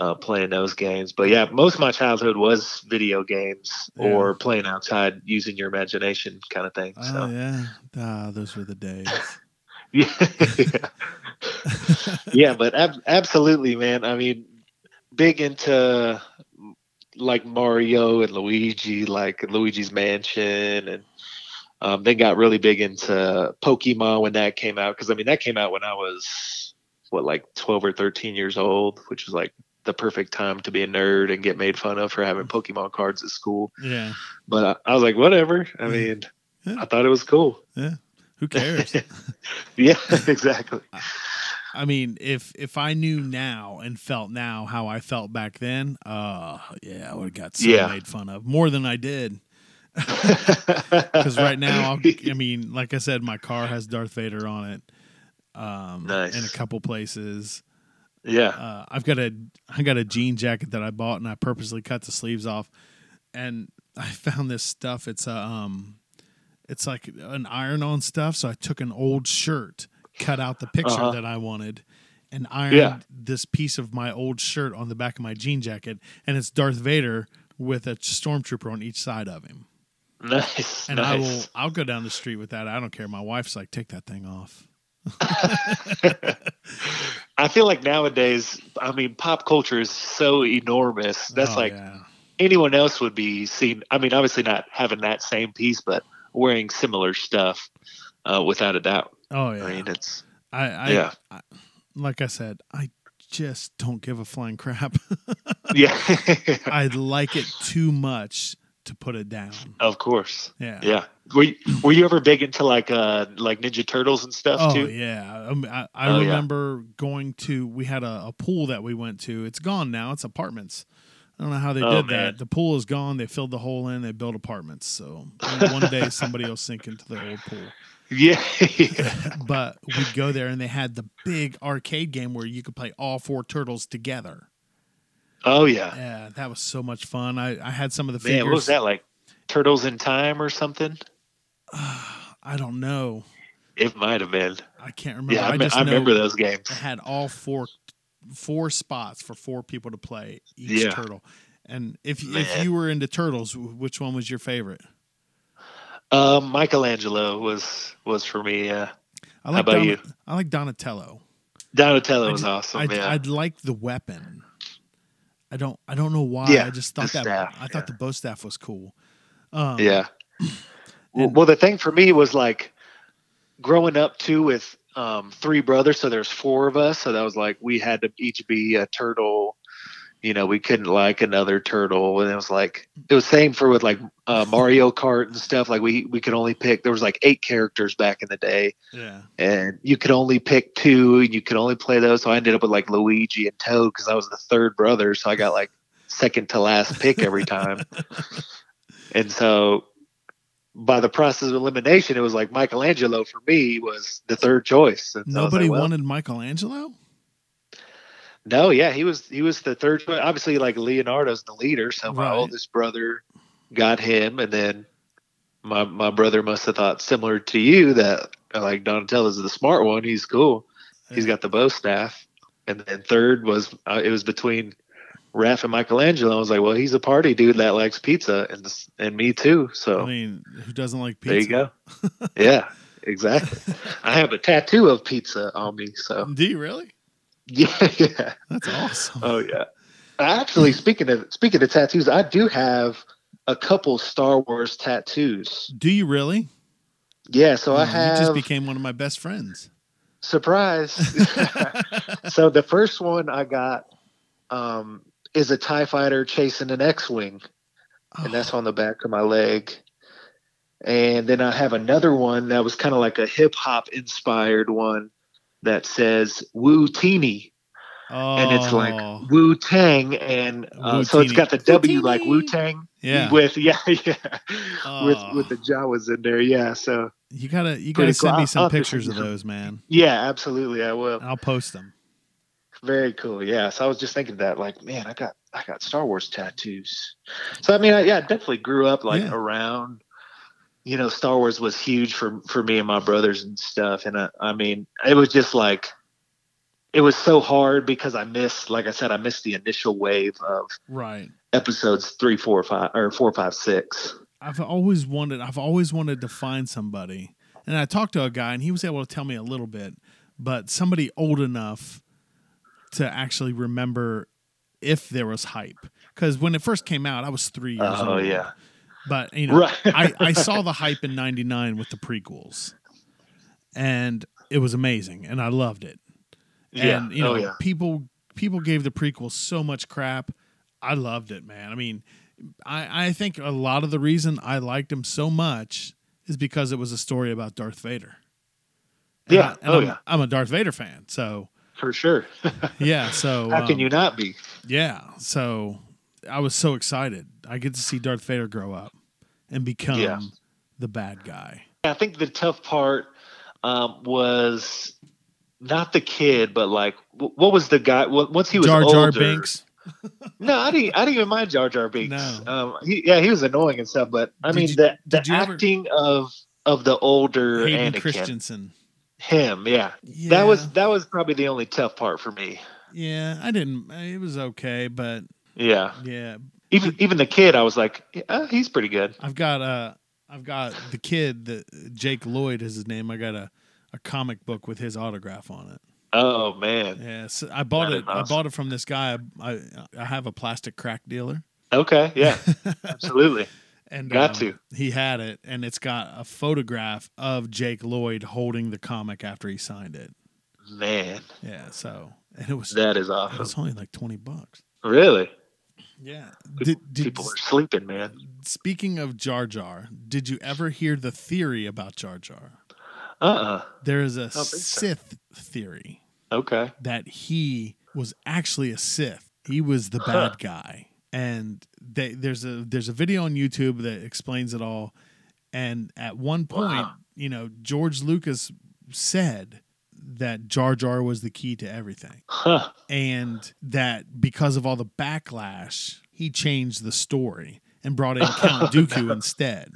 [0.00, 1.12] uh, playing those games.
[1.12, 4.06] But yeah, most of my childhood was video games Yeah.
[4.06, 6.94] or playing outside using your imagination kind of thing.
[6.96, 7.64] Oh So yeah.
[7.96, 9.08] Ah, those were the days.
[9.92, 10.88] yeah,
[12.32, 14.04] yeah, but ab- absolutely, man.
[14.04, 14.46] I mean,
[15.14, 16.22] big into
[17.16, 21.04] like Mario and Luigi, like Luigi's Mansion, and
[21.82, 24.96] um, they got really big into Pokemon when that came out.
[24.96, 26.72] Because I mean, that came out when I was
[27.10, 29.52] what, like twelve or thirteen years old, which was like
[29.84, 32.92] the perfect time to be a nerd and get made fun of for having Pokemon
[32.92, 33.72] cards at school.
[33.82, 34.12] Yeah.
[34.46, 35.66] But I, I was like, whatever.
[35.78, 36.22] I mean,
[36.64, 36.76] Yeah.
[36.78, 37.60] I thought it was cool.
[37.74, 37.94] Yeah.
[38.36, 38.94] Who cares?
[39.76, 40.80] Yeah, exactly.
[41.72, 45.96] I mean, if if I knew now and felt now how I felt back then,
[46.04, 47.86] uh yeah, I would have got so Yeah.
[47.86, 49.40] made fun of more than I did.
[50.90, 51.98] Because right now, I'll,
[52.30, 54.82] I mean, like I said, my car has Darth Vader on it.
[55.54, 56.36] Um, Nice.
[56.36, 57.62] In a couple places,
[58.24, 58.48] yeah.
[58.48, 59.32] uh, I've got a
[59.68, 62.70] I got a jean jacket that I bought and I purposely cut the sleeves off,
[63.34, 65.06] and I found this stuff.
[65.08, 65.96] It's a um,
[66.68, 68.36] it's like an iron-on stuff.
[68.36, 71.10] So I took an old shirt, cut out the picture Uh-huh.
[71.12, 71.82] that I wanted,
[72.30, 72.98] and ironed Yeah.
[73.10, 76.50] this piece of my old shirt on the back of my jean jacket, and it's
[76.50, 77.26] Darth Vader
[77.58, 79.66] with a stormtrooper on each side of him.
[80.22, 80.86] Nice.
[80.90, 81.42] And I will.
[81.54, 82.68] I'll go down the street with that.
[82.68, 83.08] I don't care.
[83.08, 84.68] My wife's like, take that thing off.
[87.38, 91.28] I feel like nowadays, I mean, pop culture is so enormous.
[91.28, 91.98] That's Oh, like yeah.
[92.38, 93.82] anyone else would be seen.
[93.90, 97.70] I mean, obviously not having that same piece, but wearing similar stuff,
[98.24, 99.10] uh, without a doubt.
[99.30, 99.64] Oh yeah.
[99.64, 101.12] I mean, it's I, I, Yeah.
[101.30, 101.40] I
[101.94, 102.90] like I said, I
[103.30, 104.96] just don't give a flying crap.
[105.74, 105.96] yeah,
[106.66, 108.56] I like it too much
[108.90, 109.52] to put it down.
[109.80, 110.52] Of course.
[110.58, 110.80] Yeah.
[110.82, 111.04] Yeah.
[111.34, 114.74] Were you, were you ever big into like uh like Ninja Turtles and stuff Oh
[114.74, 114.88] too?
[114.90, 116.26] yeah, I, I Oh, yeah.
[116.26, 117.66] remember going to.
[117.66, 119.44] We had a, a pool that we went to.
[119.44, 120.12] It's gone now.
[120.12, 120.86] It's apartments.
[121.38, 122.24] I don't know how they Oh, did man.
[122.26, 122.38] that.
[122.38, 123.16] The pool is gone.
[123.16, 124.02] They filled the hole in.
[124.02, 124.86] They built apartments.
[124.86, 125.28] So
[125.72, 127.58] one day somebody will sink into the old pool.
[128.12, 128.42] Yeah.
[128.76, 129.36] yeah.
[129.46, 132.92] But we'd go there and they had the big arcade game where you could play
[132.98, 134.48] all four turtles together.
[135.44, 135.94] Oh yeah.
[135.96, 137.38] Yeah, that was so much fun.
[137.38, 138.44] I, I had some of the Man, figures.
[138.44, 139.04] what was that like?
[139.48, 140.96] Turtles in Time or something?
[141.72, 143.24] I don't know.
[143.76, 144.56] It might have been.
[144.80, 145.34] I can't remember.
[145.34, 146.68] Yeah, I, I me- I remember those games.
[146.70, 147.66] it had all four
[148.34, 150.90] four spots for four people to play each Yeah.
[150.90, 151.22] turtle.
[151.66, 154.82] And if if you were into turtles, which one was your favorite?
[156.10, 158.66] Um, Michelangelo was was for me.
[158.66, 158.90] Yeah,
[159.44, 159.98] I like about Don- you?
[160.26, 161.20] I like Donatello.
[161.74, 162.80] Donatello I was awesome.
[162.80, 164.42] I'd, yeah, I'd like the weapon.
[165.50, 165.78] I don't.
[165.88, 166.48] I don't know why.
[166.48, 167.22] Yeah, I just thought that.
[167.24, 167.86] staff, I thought yeah.
[167.86, 168.94] the bow staff was cool.
[169.52, 170.06] Um, yeah.
[171.12, 172.72] Well, and- well, the thing for me was like
[173.60, 177.00] growing up too with um, three brothers, so there's four of us.
[177.00, 179.56] So that was like we had to each be a turtle.
[180.22, 183.68] You know, we couldn't like another turtle, and it was like it was same for
[183.68, 185.68] with like uh, Mario Kart and stuff.
[185.68, 186.82] Like we we could only pick.
[186.82, 189.22] There was like eight characters back in the day, Yeah.
[189.38, 192.22] and you could only pick two, and you could only play those.
[192.22, 195.14] So I ended up with like Luigi and Toad because I was the third brother,
[195.14, 195.70] so I got like
[196.08, 197.78] second to last pick every time.
[199.12, 199.84] and so
[200.74, 205.14] by the process of elimination, it was like Michelangelo for me was the third choice.
[205.14, 206.92] And so Nobody like, well, wanted Michelangelo.
[208.46, 210.18] No, yeah, he was he was the third choice.
[210.22, 212.36] Obviously, like Leonardo's the leader, so my Right.
[212.36, 213.22] oldest brother
[213.74, 214.86] got him, and then
[215.62, 220.04] my my brother must have thought similar to you that like Donatello's the smart one.
[220.04, 220.66] He's cool.
[221.12, 222.26] He's got the bow staff,
[222.66, 224.74] and then third was uh, it was between
[225.34, 226.34] Raph and Michelangelo.
[226.34, 229.32] I was like, well, he's a party dude that likes pizza, and this, and me
[229.32, 229.70] too.
[229.74, 231.34] So I mean, who doesn't like pizza?
[231.34, 232.28] there you go.
[232.36, 232.68] yeah,
[233.02, 233.74] exactly.
[234.02, 236.90] I have a tattoo of pizza on me, so Do you really?
[237.52, 238.34] yeah, yeah.
[238.48, 239.22] That's awesome.
[239.24, 239.64] Oh yeah.
[240.20, 243.04] Actually, speaking of speaking of tattoos, I do have
[243.48, 245.72] a couple Star Wars tattoos.
[245.76, 246.48] Do you really?
[247.28, 249.70] Yeah, so I Oh, have You just became one of my best friends.
[250.20, 250.94] surprise.
[252.28, 253.86] so the first one I got
[254.50, 255.02] um,
[255.34, 257.40] is a Tie Fighter chasing an X-wing,
[258.18, 259.72] and that's on the back of my leg.
[260.84, 264.70] And then I have another one that was kind of like a hip hop inspired
[264.70, 265.10] one
[265.62, 267.52] that says Wu Teeny.
[268.10, 268.94] oh, and it's like
[269.30, 271.34] Wu Tang, and uh, so it's Wu-Teeny.
[271.36, 272.02] got the W Wu-Teeny.
[272.02, 272.88] like Wu Tang.
[273.02, 273.30] yeah.
[273.30, 274.14] With yeah, yeah,
[275.04, 275.30] with Oh.
[275.34, 276.40] with the Jawas in there.
[276.40, 278.36] Yeah, so you gotta you gotta send cool.
[278.38, 279.82] me I'll- some I'll pictures of those, man.
[279.88, 281.20] yeah, absolutely, I will.
[281.22, 281.92] I'll post them.
[282.82, 283.44] Very cool.
[283.44, 286.30] Yeah, so I was just thinking that, like, man, I got I got Star Wars
[286.30, 287.16] tattoos.
[287.60, 289.32] So I mean, I, yeah, I definitely grew up like Yeah.
[289.34, 290.02] around.
[290.84, 294.18] You know, Star Wars was huge for for me and my brothers and stuff, and
[294.18, 295.88] I, I mean, it was just like.
[296.92, 300.34] It was so hard because I missed, like I said, I missed the initial wave
[300.44, 301.28] of Right.
[301.52, 304.16] episodes three, four, five, or four, five, six.
[304.40, 307.36] I've always wanted I've always wanted to find somebody.
[307.64, 309.68] And I talked to a guy and he was able to tell me a little
[309.68, 309.94] bit,
[310.36, 312.02] but somebody old enough
[312.92, 314.26] to actually remember
[314.80, 315.86] if there was hype.
[316.12, 318.08] Because when it first came out, I was three years Oh old.
[318.08, 318.50] Oh yeah,
[319.08, 319.78] But you know, right.
[319.86, 322.74] I, I saw the hype in '99 with the prequels,
[323.74, 325.98] and it was amazing, and I loved it.
[326.72, 326.98] yeah.
[326.98, 327.52] And you know, oh yeah.
[327.60, 330.30] people people gave the prequels so much crap.
[330.82, 331.72] I loved it, man.
[331.72, 332.02] I mean,
[332.64, 335.94] I I think a lot of the reason I liked them so much
[336.26, 338.16] is because it was a story about Darth Vader.
[339.26, 339.54] And Yeah.
[339.62, 339.96] I, Oh, I'm, yeah.
[340.06, 342.26] I'm a Darth Vader fan, so For sure.
[342.78, 343.10] yeah.
[343.12, 344.36] So How can um, you not be?
[344.66, 345.02] Yeah.
[345.18, 345.78] So
[346.28, 347.26] I was so excited.
[347.48, 348.92] I get to see Darth Vader grow up
[349.50, 350.20] and become Yeah.
[350.78, 351.62] the bad guy.
[351.84, 353.06] I think the tough part
[353.62, 354.94] um, was
[355.60, 358.06] not the kid, but like, what was the guy?
[358.06, 359.64] Once he was Jar Jar older, Binks.
[360.38, 360.94] No, I didn't.
[360.96, 362.10] I didn't even mind Jar Jar Binks.
[362.44, 362.52] No.
[362.52, 365.22] Um, he, yeah, he was annoying and stuff, but I Did mean you- the the
[365.26, 366.32] you ever- acting of
[366.66, 368.72] of the older Hayden Anakin, Christensen.
[369.18, 370.30] him, yeah, Yeah.
[370.30, 372.60] that was that was probably the only tough part for me.
[372.92, 373.90] Yeah, I didn't.
[373.90, 376.36] It was okay, but Yeah, yeah,
[376.70, 379.14] even even the kid, I was like, yeah, he's pretty good.
[379.20, 379.94] I've got uh
[380.28, 383.10] I've got the kid that Jake Lloyd is his name.
[383.10, 383.50] I got a,
[383.92, 385.80] a comic book with his autograph on it.
[386.12, 388.02] Oh man, Yeah, so I bought That it.
[388.02, 389.18] is I bought it from this guy.
[389.40, 389.58] I, I
[389.98, 392.36] I have a plastic crack dealer, okay, yeah,
[392.84, 393.46] absolutely.
[393.88, 394.58] and Got um, to.
[394.74, 399.48] He had it, and it's got a photograph of Jake Lloyd holding the comic after
[399.48, 400.14] he signed it.
[400.70, 403.38] Man, Yeah, so and it was that is it awesome.
[403.38, 404.62] was only like twenty bucks.
[404.84, 405.28] Really?
[406.02, 406.30] Yeah.
[406.56, 408.12] Pe- Did, did, People are sleeping, man.
[408.42, 412.52] speaking of Jar Jar, did you ever hear the theory about Jar Jar?
[413.20, 414.56] Uh uh There is a think so.
[414.56, 416.00] Sith theory
[416.32, 416.72] Okay.
[416.80, 419.30] that he was actually a Sith.
[419.46, 424.02] He was the bad guy, and they, there's a there's a video on YouTube that
[424.04, 424.94] explains it all.
[425.52, 426.92] And at one point, Wow.
[427.16, 428.52] you know, George Lucas
[428.92, 429.60] said
[430.02, 432.70] that Jar Jar was the key to everything, Huh.
[432.88, 438.72] and that because of all the backlash, he changed the story and brought in Count
[438.72, 439.70] Dooku instead.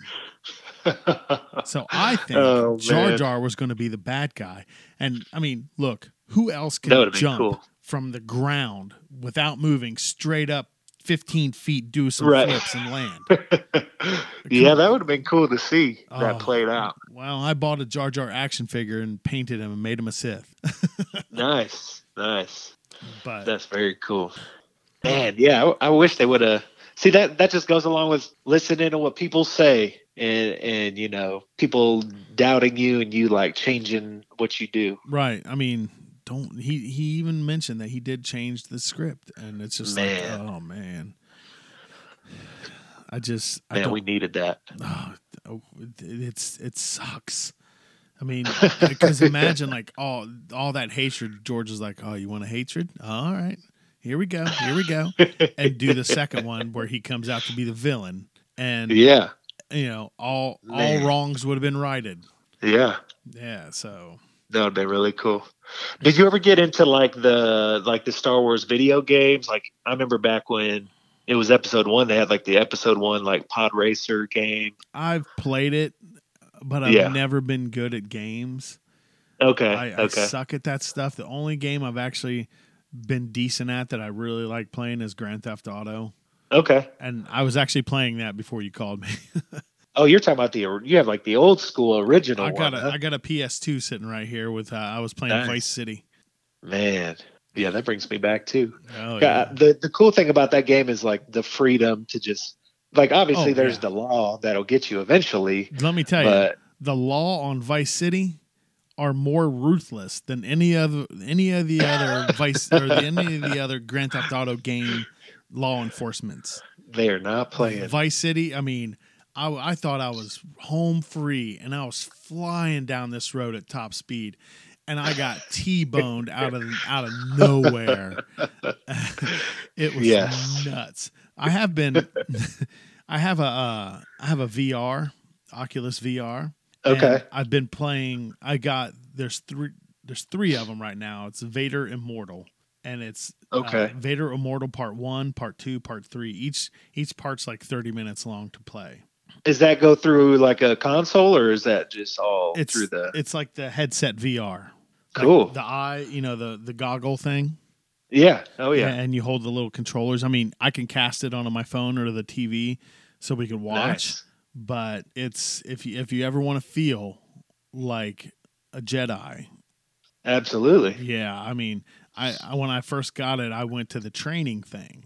[1.65, 3.17] So I think Oh, Jar.
[3.17, 4.67] Jar was going to be the bad guy.
[5.01, 7.61] And I mean, look, who else can jump cool.
[7.81, 10.69] from the ground without moving straight up
[11.05, 12.49] 15 feet, do some Right.
[12.49, 13.27] flips and land?
[14.51, 16.39] yeah, that would have been cool to see that Oh.
[16.39, 16.97] played out.
[17.11, 20.13] Well, I bought a Jar Jar action figure and painted him and made him a
[20.13, 20.55] Sith.
[21.31, 22.75] Nice, nice.
[23.25, 24.33] but That's very cool.
[25.03, 26.65] Man, yeah, I, I wish they would have.
[26.97, 31.09] See that that just goes along with listening to what people say and and you
[31.09, 32.03] know people
[32.37, 34.97] doubting you and you like changing what you do.
[35.09, 35.91] right, I mean,
[36.27, 40.31] don't he he even mentioned that he did change the script and it's just Man.
[40.31, 41.15] like, oh man.
[43.11, 44.61] I just I Man, don't we needed that.
[45.49, 47.53] oh, it- it's it sucks.
[48.21, 48.45] I mean,
[48.89, 51.45] because imagine like all all that hatred.
[51.45, 52.89] George is like, oh, you want a hatred?
[53.03, 53.59] All right,
[54.01, 55.11] here we go, here we go,
[55.59, 59.31] and do the second one where he comes out to be the villain, and Yeah,
[59.71, 61.03] you know all Man.
[61.03, 62.25] all wrongs would have been righted.
[62.63, 62.97] yeah,
[63.31, 64.19] Yeah, so
[64.51, 65.47] that would be really cool.
[66.03, 69.49] Did you ever get into like the like the Star Wars video games?
[69.49, 70.89] Like I remember back when
[71.27, 74.73] it was Episode One, they had like the Episode One like Pod Racer game.
[74.93, 75.95] I've played it,
[76.63, 77.09] but I've Yeah.
[77.09, 78.79] never been good at games.
[79.41, 81.17] Okay, I, I suck at that stuff.
[81.17, 82.49] The only game I've actually
[82.95, 86.13] been decent at that I really like playing is Grand Theft Auto.
[86.53, 86.89] okay.
[87.01, 89.09] And I was actually playing that before you called me.
[89.97, 92.75] Oh, you're talking about the you have like the old school original I got one.
[92.75, 92.91] a huh?
[92.95, 95.47] I got a PS2 sitting right here with uh, I was playing Nice.
[95.47, 96.05] Vice City.
[96.63, 97.17] Man,
[97.55, 98.73] yeah, that brings me back too.
[98.99, 99.53] Oh Yeah, yeah.
[99.53, 102.57] the the cool thing about that game is like the freedom to just
[102.95, 103.81] like obviously Oh, there's yeah.
[103.83, 108.41] the law that'll get you eventually, Let me tell you, the law on Vice City
[108.97, 113.43] are more ruthless than any other any of the other Vice or the, any of
[113.43, 115.07] the other Grand Theft Auto game
[115.53, 116.61] law enforcements.
[116.89, 117.87] they are not playing.
[117.89, 118.97] Vice City, I mean,
[119.37, 123.69] I, I thought I was home free and I was flying down this road at
[123.69, 124.37] top speed
[124.87, 128.19] and I got T-boned out of out of nowhere.
[129.77, 130.65] it was Yes.
[130.67, 131.11] nuts.
[131.37, 132.07] I have been
[133.09, 135.13] I have a uh, I have a VR,
[135.53, 136.55] Oculus VR.
[136.87, 137.23] Okay.
[137.33, 139.71] I've been playing I got there's three
[140.05, 141.27] there's three of them right now.
[141.27, 142.47] It's Vader Immortal
[142.85, 143.93] and it's uh, Okay.
[143.97, 146.31] Vader Immortal Part One, Part Two, Part Three.
[146.31, 149.03] Each each part's like thirty minutes long to play.
[149.43, 153.11] Does that go through like a console or is that just all It's through the
[153.15, 154.71] it's like the headset VR.
[155.17, 155.47] Like Cool.
[155.47, 157.59] the eye, you know, the the goggle thing.
[158.11, 158.45] Yeah.
[158.59, 158.89] Oh yeah.
[158.89, 160.23] And you hold the little controllers.
[160.25, 162.79] I mean, I can cast it onto my phone or the TV
[163.19, 164.07] so we can watch.
[164.07, 164.25] Nice.
[164.55, 167.19] But it's if you if you ever want to feel
[167.73, 168.33] like
[168.73, 169.47] a Jedi,
[170.25, 170.95] Absolutely.
[171.05, 171.85] Yeah, I mean,
[172.17, 175.05] I, I when I first got it, I went to the training thing,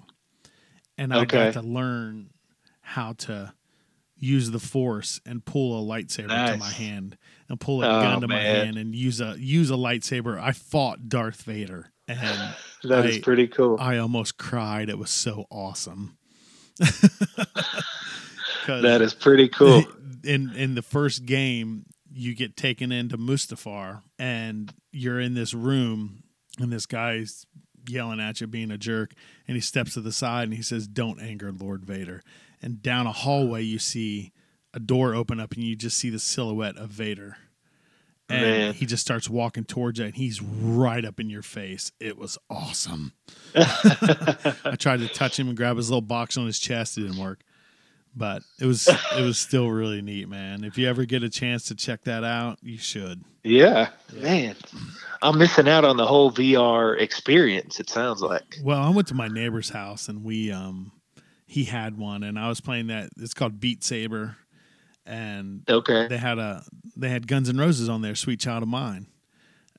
[0.97, 1.51] and I Okay.
[1.51, 2.31] got to learn
[2.83, 3.53] how to
[4.19, 7.17] use the force and pull a lightsaber to my hand
[7.49, 10.41] and pull a Oh, gun to my hand and use a use a lightsaber.
[10.41, 12.55] I fought Darth Vader, and
[12.85, 13.77] That is I- pretty cool.
[13.81, 14.89] I almost cried.
[14.89, 16.17] It was so awesome.
[18.67, 19.85] that is pretty cool.
[20.25, 26.23] in in the first game you get taken into Mustafar and you're in this room
[26.59, 27.47] and this guy's
[27.89, 29.13] yelling at you being a jerk
[29.47, 32.23] and he steps to the side and he says don't anger Lord Vader
[32.63, 34.33] and down a hallway you see
[34.75, 37.37] a door open up and you just see the silhouette of Vader
[38.29, 38.75] and Man.
[38.75, 42.37] he just starts walking towards you and he's right up in your face it was
[42.51, 43.13] awesome
[43.55, 47.19] I tried to touch him and grab his little box on his chest it didn't
[47.19, 47.43] work
[48.15, 50.65] but it was it was still really neat, man.
[50.65, 53.23] If you ever get a chance to check that out, you should.
[53.45, 53.91] yeah.
[54.13, 54.57] Man.
[55.23, 58.59] I'm missing out on the whole VR experience, it sounds like.
[58.63, 60.93] Well, I went to my neighbor's house and we um
[61.51, 64.37] he had one and I was playing that it's called Beat Saber
[65.07, 66.07] and Okay.
[66.07, 66.63] they had a
[66.95, 69.07] they had Guns N' Roses on there, Sweet Child of Mine.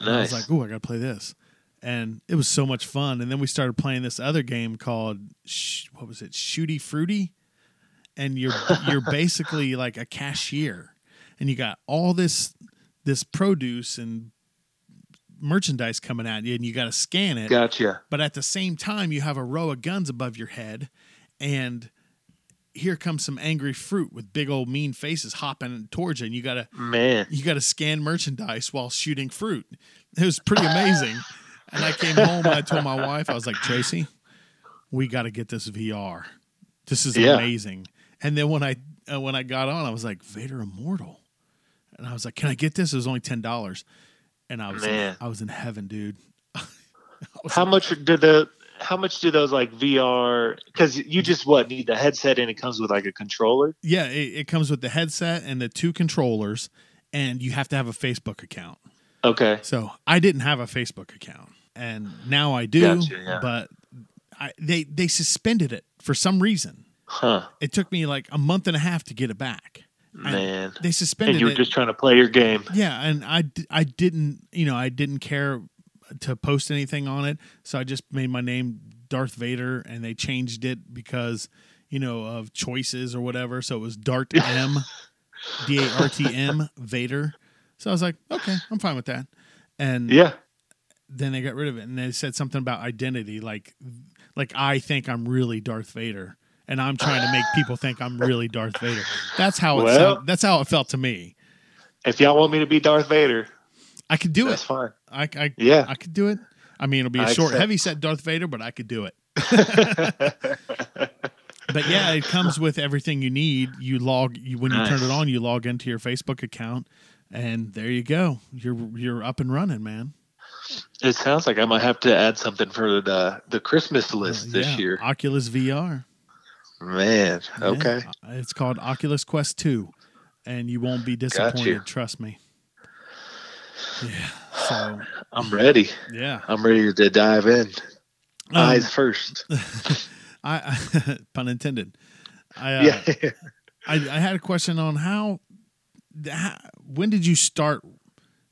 [0.01, 1.35] And I was like, "Oh, I got to play this."
[1.83, 3.21] And it was so much fun.
[3.21, 6.31] And then we started playing this other game called sh- what was it?
[6.31, 7.33] Shooty Fruity.
[8.17, 8.53] And you're
[8.87, 10.95] you're basically like a cashier,
[11.39, 12.53] and you got all this
[13.03, 14.31] this produce and
[15.39, 17.49] merchandise coming at you, and you got to scan it.
[17.49, 18.01] Gotcha.
[18.09, 20.89] But at the same time, you have a row of guns above your head,
[21.39, 21.89] and
[22.73, 26.41] here comes some angry fruit with big old mean faces hopping towards you, and you
[26.41, 27.27] gotta Man.
[27.29, 29.65] you gotta scan merchandise while shooting fruit.
[30.17, 31.17] It was pretty amazing.
[31.71, 34.07] and I came home and I told my wife, I was like, Tracy,
[34.91, 36.23] we got to get this VR.
[36.87, 37.35] This is Yeah.
[37.35, 37.85] amazing.
[38.21, 38.75] And then when I
[39.11, 41.19] uh, when I got on, I was like, Vader Immortal,
[41.97, 42.93] and I was like, Can I get this?
[42.93, 43.83] It was only ten dollars,
[44.49, 45.15] and I was Man.
[45.21, 46.17] I was in heaven, dude.
[47.49, 48.49] How much did the
[48.79, 50.57] how much do those like VR?
[50.65, 53.75] Because you just what need the headset and it comes with like a controller.
[53.81, 56.69] Yeah, it, it comes with the headset and the two controllers,
[57.13, 58.77] and you have to have a Facebook account.
[59.23, 59.59] Okay.
[59.61, 62.81] So I didn't have a Facebook account, and now I do.
[62.81, 63.39] Gotcha, yeah.
[63.41, 63.69] But
[64.39, 66.85] I, they they suspended it for some reason.
[67.05, 67.47] Huh.
[67.59, 69.83] It took me like a month and a half to get it back.
[70.13, 70.73] Man.
[70.81, 71.55] they suspended And you were it.
[71.57, 72.63] just trying to play your game.
[72.73, 75.61] yeah, and I I didn't you know I didn't care
[76.21, 78.79] to post anything on it, so I just made my name
[79.09, 81.49] Darth Vader, and they changed it because
[81.89, 83.61] you know of choices or whatever.
[83.61, 84.75] So it was Dart M,
[85.67, 87.33] D A R T M Vader.
[87.77, 89.25] So I was like, okay, I'm fine with that.
[89.77, 90.33] And Yeah.
[91.07, 93.73] then they got rid of it, and they said something about identity, like
[94.35, 96.37] like I think I'm really Darth Vader,
[96.67, 99.01] and I'm trying to make people think I'm really Darth Vader.
[99.37, 101.35] That's how it Well- sound, that's how it felt to me.
[102.05, 103.47] If y'all want me to be Darth Vader,
[104.09, 104.67] I could do that's it.
[104.69, 104.89] That's fine.
[105.11, 105.85] I, I Yeah.
[105.87, 106.39] I could do it.
[106.79, 107.59] I mean, it'll be a I short, accept.
[107.61, 109.15] heavy set Darth Vader, but I could do it.
[111.71, 113.69] But yeah, it comes with everything you need.
[113.79, 116.87] You log you, when you turn it on, you log into your Facebook account,
[117.31, 118.39] and there you go.
[118.51, 120.13] You're you're up and running, man.
[121.03, 124.65] It sounds like I might have to add something for the the Christmas list this
[124.65, 124.99] Yeah, year.
[124.99, 126.05] Oculus VR.
[126.81, 127.41] Man.
[127.61, 128.01] Okay.
[128.27, 129.91] uh, it's called Oculus Quest Two,
[130.47, 131.85] and you won't be disappointed.
[131.85, 132.39] Trust me.
[134.03, 134.29] Yeah.
[134.53, 134.99] So
[135.31, 135.89] I'm ready.
[136.11, 137.67] yeah, I'm ready to dive in.
[138.51, 139.45] Um, Eyes first.
[140.43, 140.77] I
[141.33, 141.97] pun intended.
[142.57, 143.29] I uh, yeah.
[143.87, 145.39] I, I had a question on how,
[146.29, 147.81] how when did you start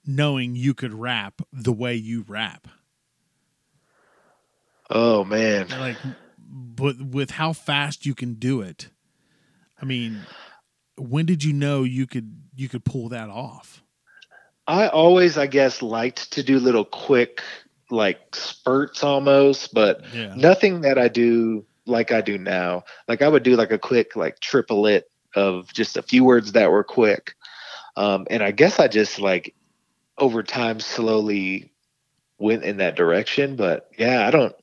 [0.05, 2.67] knowing you could rap the way you rap?
[4.89, 5.67] Oh man.
[5.69, 5.97] Like,
[6.39, 8.89] but with how fast you can do it.
[9.81, 10.21] I mean,
[10.97, 13.83] when did you know you could you could pull that off?
[14.67, 17.41] I always, I guess, liked to do little quick,
[17.89, 20.33] like spurts almost, but Yeah.
[20.35, 22.83] nothing that I do like I do now.
[23.07, 26.69] Like I would do like a quick, like triplet of just a few words that
[26.69, 27.35] were quick.
[27.95, 29.55] Um, and I guess I just like
[30.17, 31.71] over time slowly
[32.37, 33.55] went in that direction.
[33.55, 34.55] But yeah, I don't,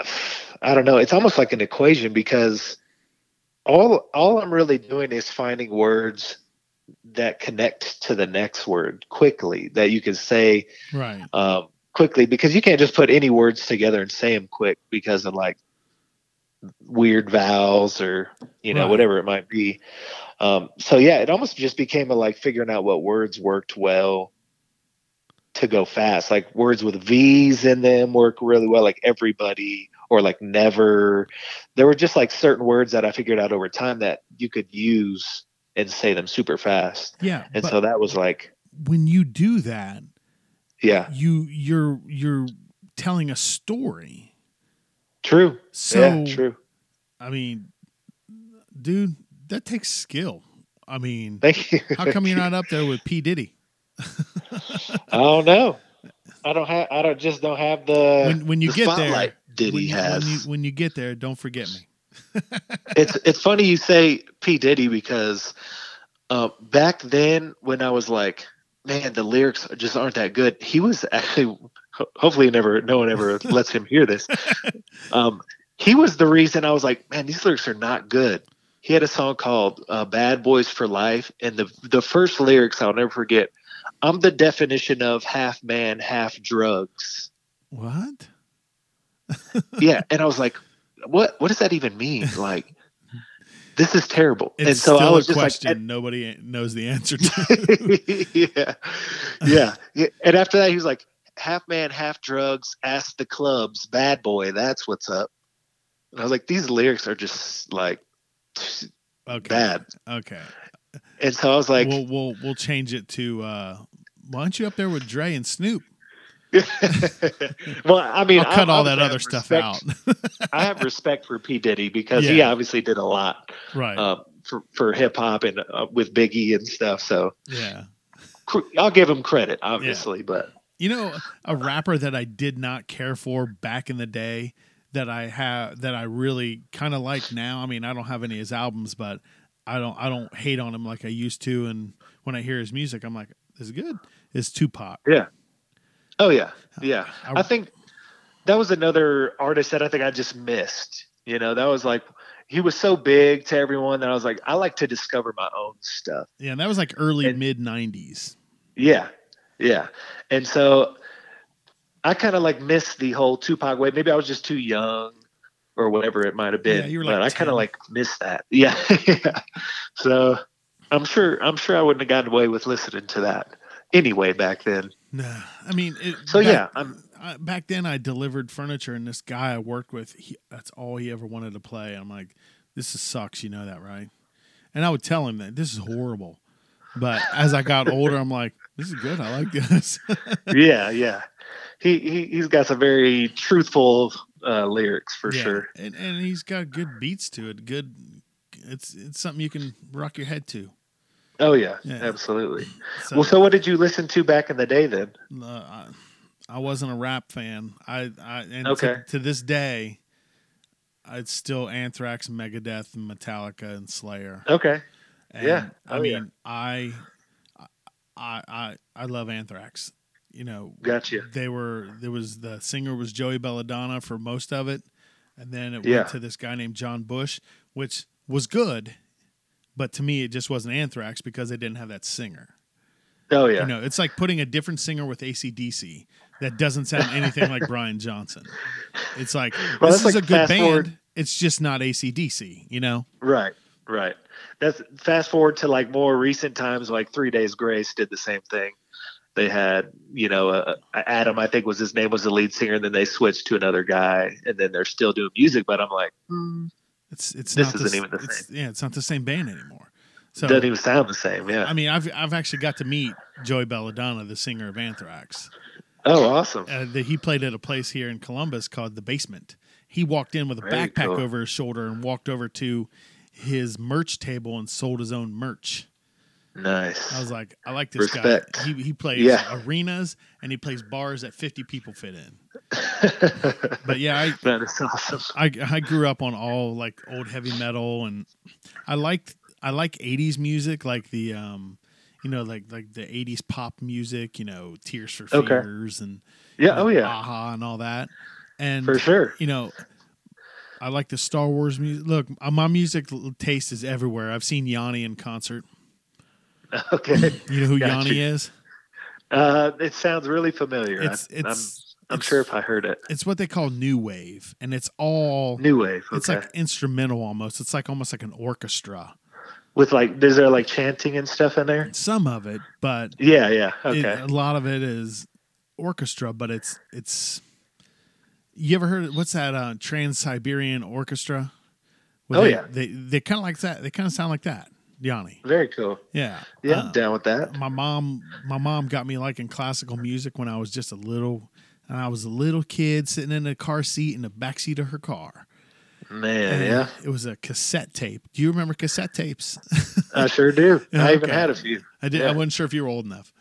[0.62, 0.96] I don't know.
[0.96, 2.76] It's almost like an equation because
[3.64, 6.38] all all I'm really doing is finding words
[7.12, 11.22] that connect to the next word quickly that you can say Right.
[11.32, 15.24] um, quickly because you can't just put any words together and say them quick because
[15.24, 15.58] of like
[16.86, 18.30] weird vowels or
[18.62, 18.90] you know Right.
[18.90, 19.80] whatever it might be.
[20.40, 24.32] Um, so yeah, it almost just became a like figuring out what words worked well
[25.54, 26.30] to go fast.
[26.30, 31.28] Like words with V's in them work really well, like everybody or like never.
[31.76, 34.72] There were just like certain words that I figured out over time that you could
[34.72, 35.44] use
[35.76, 37.16] and say them super fast.
[37.20, 37.46] Yeah.
[37.54, 38.52] And so that was like,
[38.86, 40.02] when you do that,
[40.82, 42.46] yeah, you you're you're
[42.96, 44.34] telling a story.
[45.22, 45.58] true.
[45.72, 46.56] So yeah, true.
[47.20, 47.72] I mean,
[48.80, 49.14] dude,
[49.48, 50.42] that takes skill.
[50.88, 51.80] I mean, Thank you.
[51.96, 53.54] how come you're not up there with P Diddy?
[54.00, 55.76] I don't know.
[56.44, 56.88] I don't have.
[56.90, 59.94] I don't just don't have the When when you the get there, Diddy when you,
[59.94, 60.24] has.
[60.24, 61.86] when you when you get there, don't forget me.
[62.96, 65.54] it's it's funny you say P Diddy because
[66.30, 68.46] uh, back then when I was like,
[68.84, 70.62] man, the lyrics just aren't that good.
[70.62, 71.58] He was actually.
[72.16, 74.26] Hopefully, never no one ever lets him hear this.
[75.12, 75.42] Um,
[75.76, 78.42] he was the reason I was like, man, these lyrics are not good.
[78.80, 82.80] He had a song called uh, "Bad Boys for Life," and the the first lyrics
[82.80, 83.50] I'll never forget.
[84.00, 87.30] I'm the definition of half man, half drugs.
[87.68, 88.26] What?
[89.78, 90.56] yeah and i was like
[91.06, 92.74] what what does that even mean like
[93.76, 97.16] this is terrible It's and so i was a just question nobody knows the answer
[97.16, 98.26] to.
[98.34, 98.74] yeah
[99.46, 100.06] yeah Yeah.
[100.24, 101.04] and after that he was like
[101.38, 105.30] half man half drugs ask the clubs bad boy that's what's up
[106.12, 108.00] and i was like these lyrics are just like
[109.28, 109.48] Okay.
[109.48, 110.40] bad Okay.
[111.20, 113.78] and so i was like we'll we'll we'll change it to uh
[114.30, 115.82] why aren't you up there with Dre and Snoop?
[117.84, 119.82] well i mean I'll cut I- all obviously that other have stuff out.
[120.52, 123.96] i have respect for p diddy because he obviously did a lot right.
[123.96, 127.00] um, for, for hip hop and uh, with Biggie and stuff.
[127.00, 127.84] So yeah.
[128.76, 133.16] I'll give him credit, obviously, but You know, a rapper that I did not care
[133.16, 134.54] for back in the day
[134.92, 137.62] that I have that I really kind of like now.
[137.62, 139.20] I mean, I don't have any of his albums, but
[139.66, 141.66] I don't I don't hate on him like I used to.
[141.66, 141.94] And
[142.24, 143.28] when I hear his music, I'm like,
[143.58, 143.96] this is good.
[144.34, 144.98] Is Tupac?
[145.06, 145.26] Yeah.
[146.18, 146.50] Oh yeah,
[146.80, 147.06] yeah.
[147.24, 147.70] I- I think
[148.46, 151.06] that was another artist that I think I just missed.
[151.26, 152.02] You know, that was like
[152.48, 155.48] he was so big to everyone that I was like, I like to discover my
[155.56, 156.26] own stuff.
[156.38, 158.36] Yeah, and that was like early mid '90s.
[158.76, 159.08] Yeah,
[159.58, 159.88] yeah.
[160.30, 160.96] And so
[162.04, 163.90] I kind of like missed the whole Tupac way.
[163.94, 165.12] Maybe I was just too young
[165.76, 166.82] or whatever it might have been.
[166.82, 168.44] Yeah, you were but like I kind of like missed that.
[168.50, 168.74] Yeah,
[169.06, 169.40] yeah.
[169.94, 170.38] So
[170.90, 173.54] I'm sure I'm sure I wouldn't have gotten away with listening to that
[173.92, 174.90] anyway back then.
[175.12, 179.06] Nah, I mean, it, So back- yeah, I'm I, back then I delivered furniture, and
[179.06, 181.94] this guy I worked with, he, that's all he ever wanted to play.
[181.94, 182.34] I'm like,
[182.74, 184.08] this is sucks, you know that, right?
[184.74, 186.38] And I would tell him that this is horrible.
[186.96, 189.20] But as I got older, I'm like, this is good.
[189.20, 189.98] I like this.
[190.52, 191.22] yeah, yeah.
[191.78, 194.12] He, he he's got some very truthful
[194.46, 195.68] uh, lyrics for Yeah, sure.
[195.76, 197.64] and and he's got good beats to it.
[197.66, 197.94] Good,
[198.64, 200.70] it's it's something you can rock your head to.
[201.40, 202.00] Oh yeah, Yeah.
[202.02, 202.66] absolutely.
[203.04, 205.12] So, Well, so what did you listen to back in the day then?
[205.42, 205.86] uh, I,
[206.48, 207.74] I wasn't a rap fan.
[207.86, 208.94] I, I and Okay.
[208.96, 210.00] to, to this day,
[211.10, 214.44] it's still Anthrax, Megadeth, Metallica, and Slayer.
[214.48, 214.82] Okay.
[215.30, 215.64] And, Yeah.
[215.88, 216.18] I Oh, yeah.
[216.20, 216.92] mean, I,
[218.16, 219.92] I, I, I love Anthrax.
[220.32, 221.20] You know, Gotcha.
[221.32, 224.82] they were there was the singer was Joey Belladonna for most of it,
[225.36, 225.96] and then it Yeah.
[225.98, 227.38] went to this guy named John Bush,
[227.74, 228.94] which was good,
[229.76, 232.48] but to me it just wasn't Anthrax because they didn't have that singer.
[233.30, 233.60] Oh yeah.
[233.62, 236.06] You know, it's like putting a different singer with ACDC
[236.40, 238.42] that doesn't sound anything like Brian Johnson.
[239.16, 240.60] It's like Well, this is like a good band.
[240.60, 242.66] forward- It's just not ACDC.
[242.70, 243.06] You know.
[243.20, 243.52] Right,
[243.88, 244.14] right.
[244.60, 248.40] That's fast forward to like more recent times, like Three Days Grace did the same
[248.50, 248.72] thing.
[249.34, 252.74] They had, you know, uh, Adam, I think was his name, was the lead singer,
[252.74, 255.64] and then they switched to another guy, and then they're still doing music.
[255.66, 256.66] But I'm like, hmm,
[257.12, 259.48] It's it's This not isn't the, even the it's, Yeah, it's not the same band
[259.48, 259.92] anymore.
[260.32, 261.48] So doesn't even sound the same.
[261.50, 261.64] Yeah.
[261.66, 263.12] I mean, I've I've actually got to meet
[263.44, 265.50] Joey Belladonna, the singer of Anthrax.
[266.06, 266.64] oh, awesome.
[266.68, 269.56] Uh, the, he played at a place here in Columbus called the Basement.
[269.86, 271.20] He walked in with a Very backpack cool.
[271.20, 272.88] over his shoulder and walked over to
[273.30, 275.86] his merch table and sold his own merch.
[276.54, 277.12] Nice.
[277.14, 278.52] I was like, I like this Respect.
[278.54, 278.64] guy.
[278.64, 279.60] He he plays Yeah.
[279.66, 282.38] arenas and he plays bars that 50 people fit in.
[283.86, 285.20] But yeah, I that is awesome.
[285.36, 288.26] I I grew up on all like old heavy metal and
[288.86, 291.78] I liked I like 80s music like the um
[292.22, 295.60] you know like like the 80s pop music, you know, Tears for Okay.
[295.62, 296.20] Fears and
[296.58, 296.74] Yeah.
[296.76, 297.06] Oh, yeah.
[297.06, 298.08] Aha and all that.
[298.58, 299.34] And For sure.
[299.38, 299.72] you know,
[300.80, 302.06] I like the Star Wars music.
[302.06, 303.06] Look, uh, my music
[303.38, 304.30] taste is everywhere.
[304.32, 305.64] I've seen Yanni in concert.
[306.92, 307.42] Okay.
[307.50, 308.22] You know who Got Yanni you.
[308.22, 308.50] is?
[309.30, 311.02] Uh, it sounds really familiar.
[311.02, 312.98] It's I, it's I'm sure if I heard it.
[313.10, 316.04] It's what they call new wave, and it's all New wave.
[316.08, 316.16] Okay.
[316.16, 317.60] it's like instrumental almost.
[317.60, 319.14] It's like almost like an orchestra.
[319.74, 321.88] With like, is there like chanting and stuff in there?
[321.92, 323.48] Some of it, but Yeah.
[323.48, 323.72] Yeah.
[323.84, 324.20] it- Okay.
[324.20, 325.26] a lot of it is
[325.78, 326.32] orchestra.
[326.32, 327.40] But it's it's.
[328.54, 331.52] You ever heard what's that uh, Trans Siberian Orchestra?
[332.26, 332.64] Where Oh, they, yeah.
[332.70, 333.82] they they kind of like that.
[333.82, 334.68] They kind of sound like that,
[335.00, 335.40] Yanni.
[335.44, 335.98] Very cool.
[336.12, 336.80] Yeah, Yeah.
[336.80, 337.56] Uh, down with that.
[337.58, 341.50] my mom my mom got me liking classical music when I was just a little
[341.92, 344.78] and I was a little kid sitting in a car seat in the back seat
[344.78, 345.46] of her car.
[346.10, 346.54] Man.
[346.54, 346.86] And Yeah.
[347.04, 348.22] It was a cassette tape.
[348.32, 349.58] Do you remember cassette tapes?
[350.14, 350.80] I sure do.
[350.90, 351.82] Yeah, I even had a few.
[352.00, 353.32] I did I wasn't sure if you were old enough.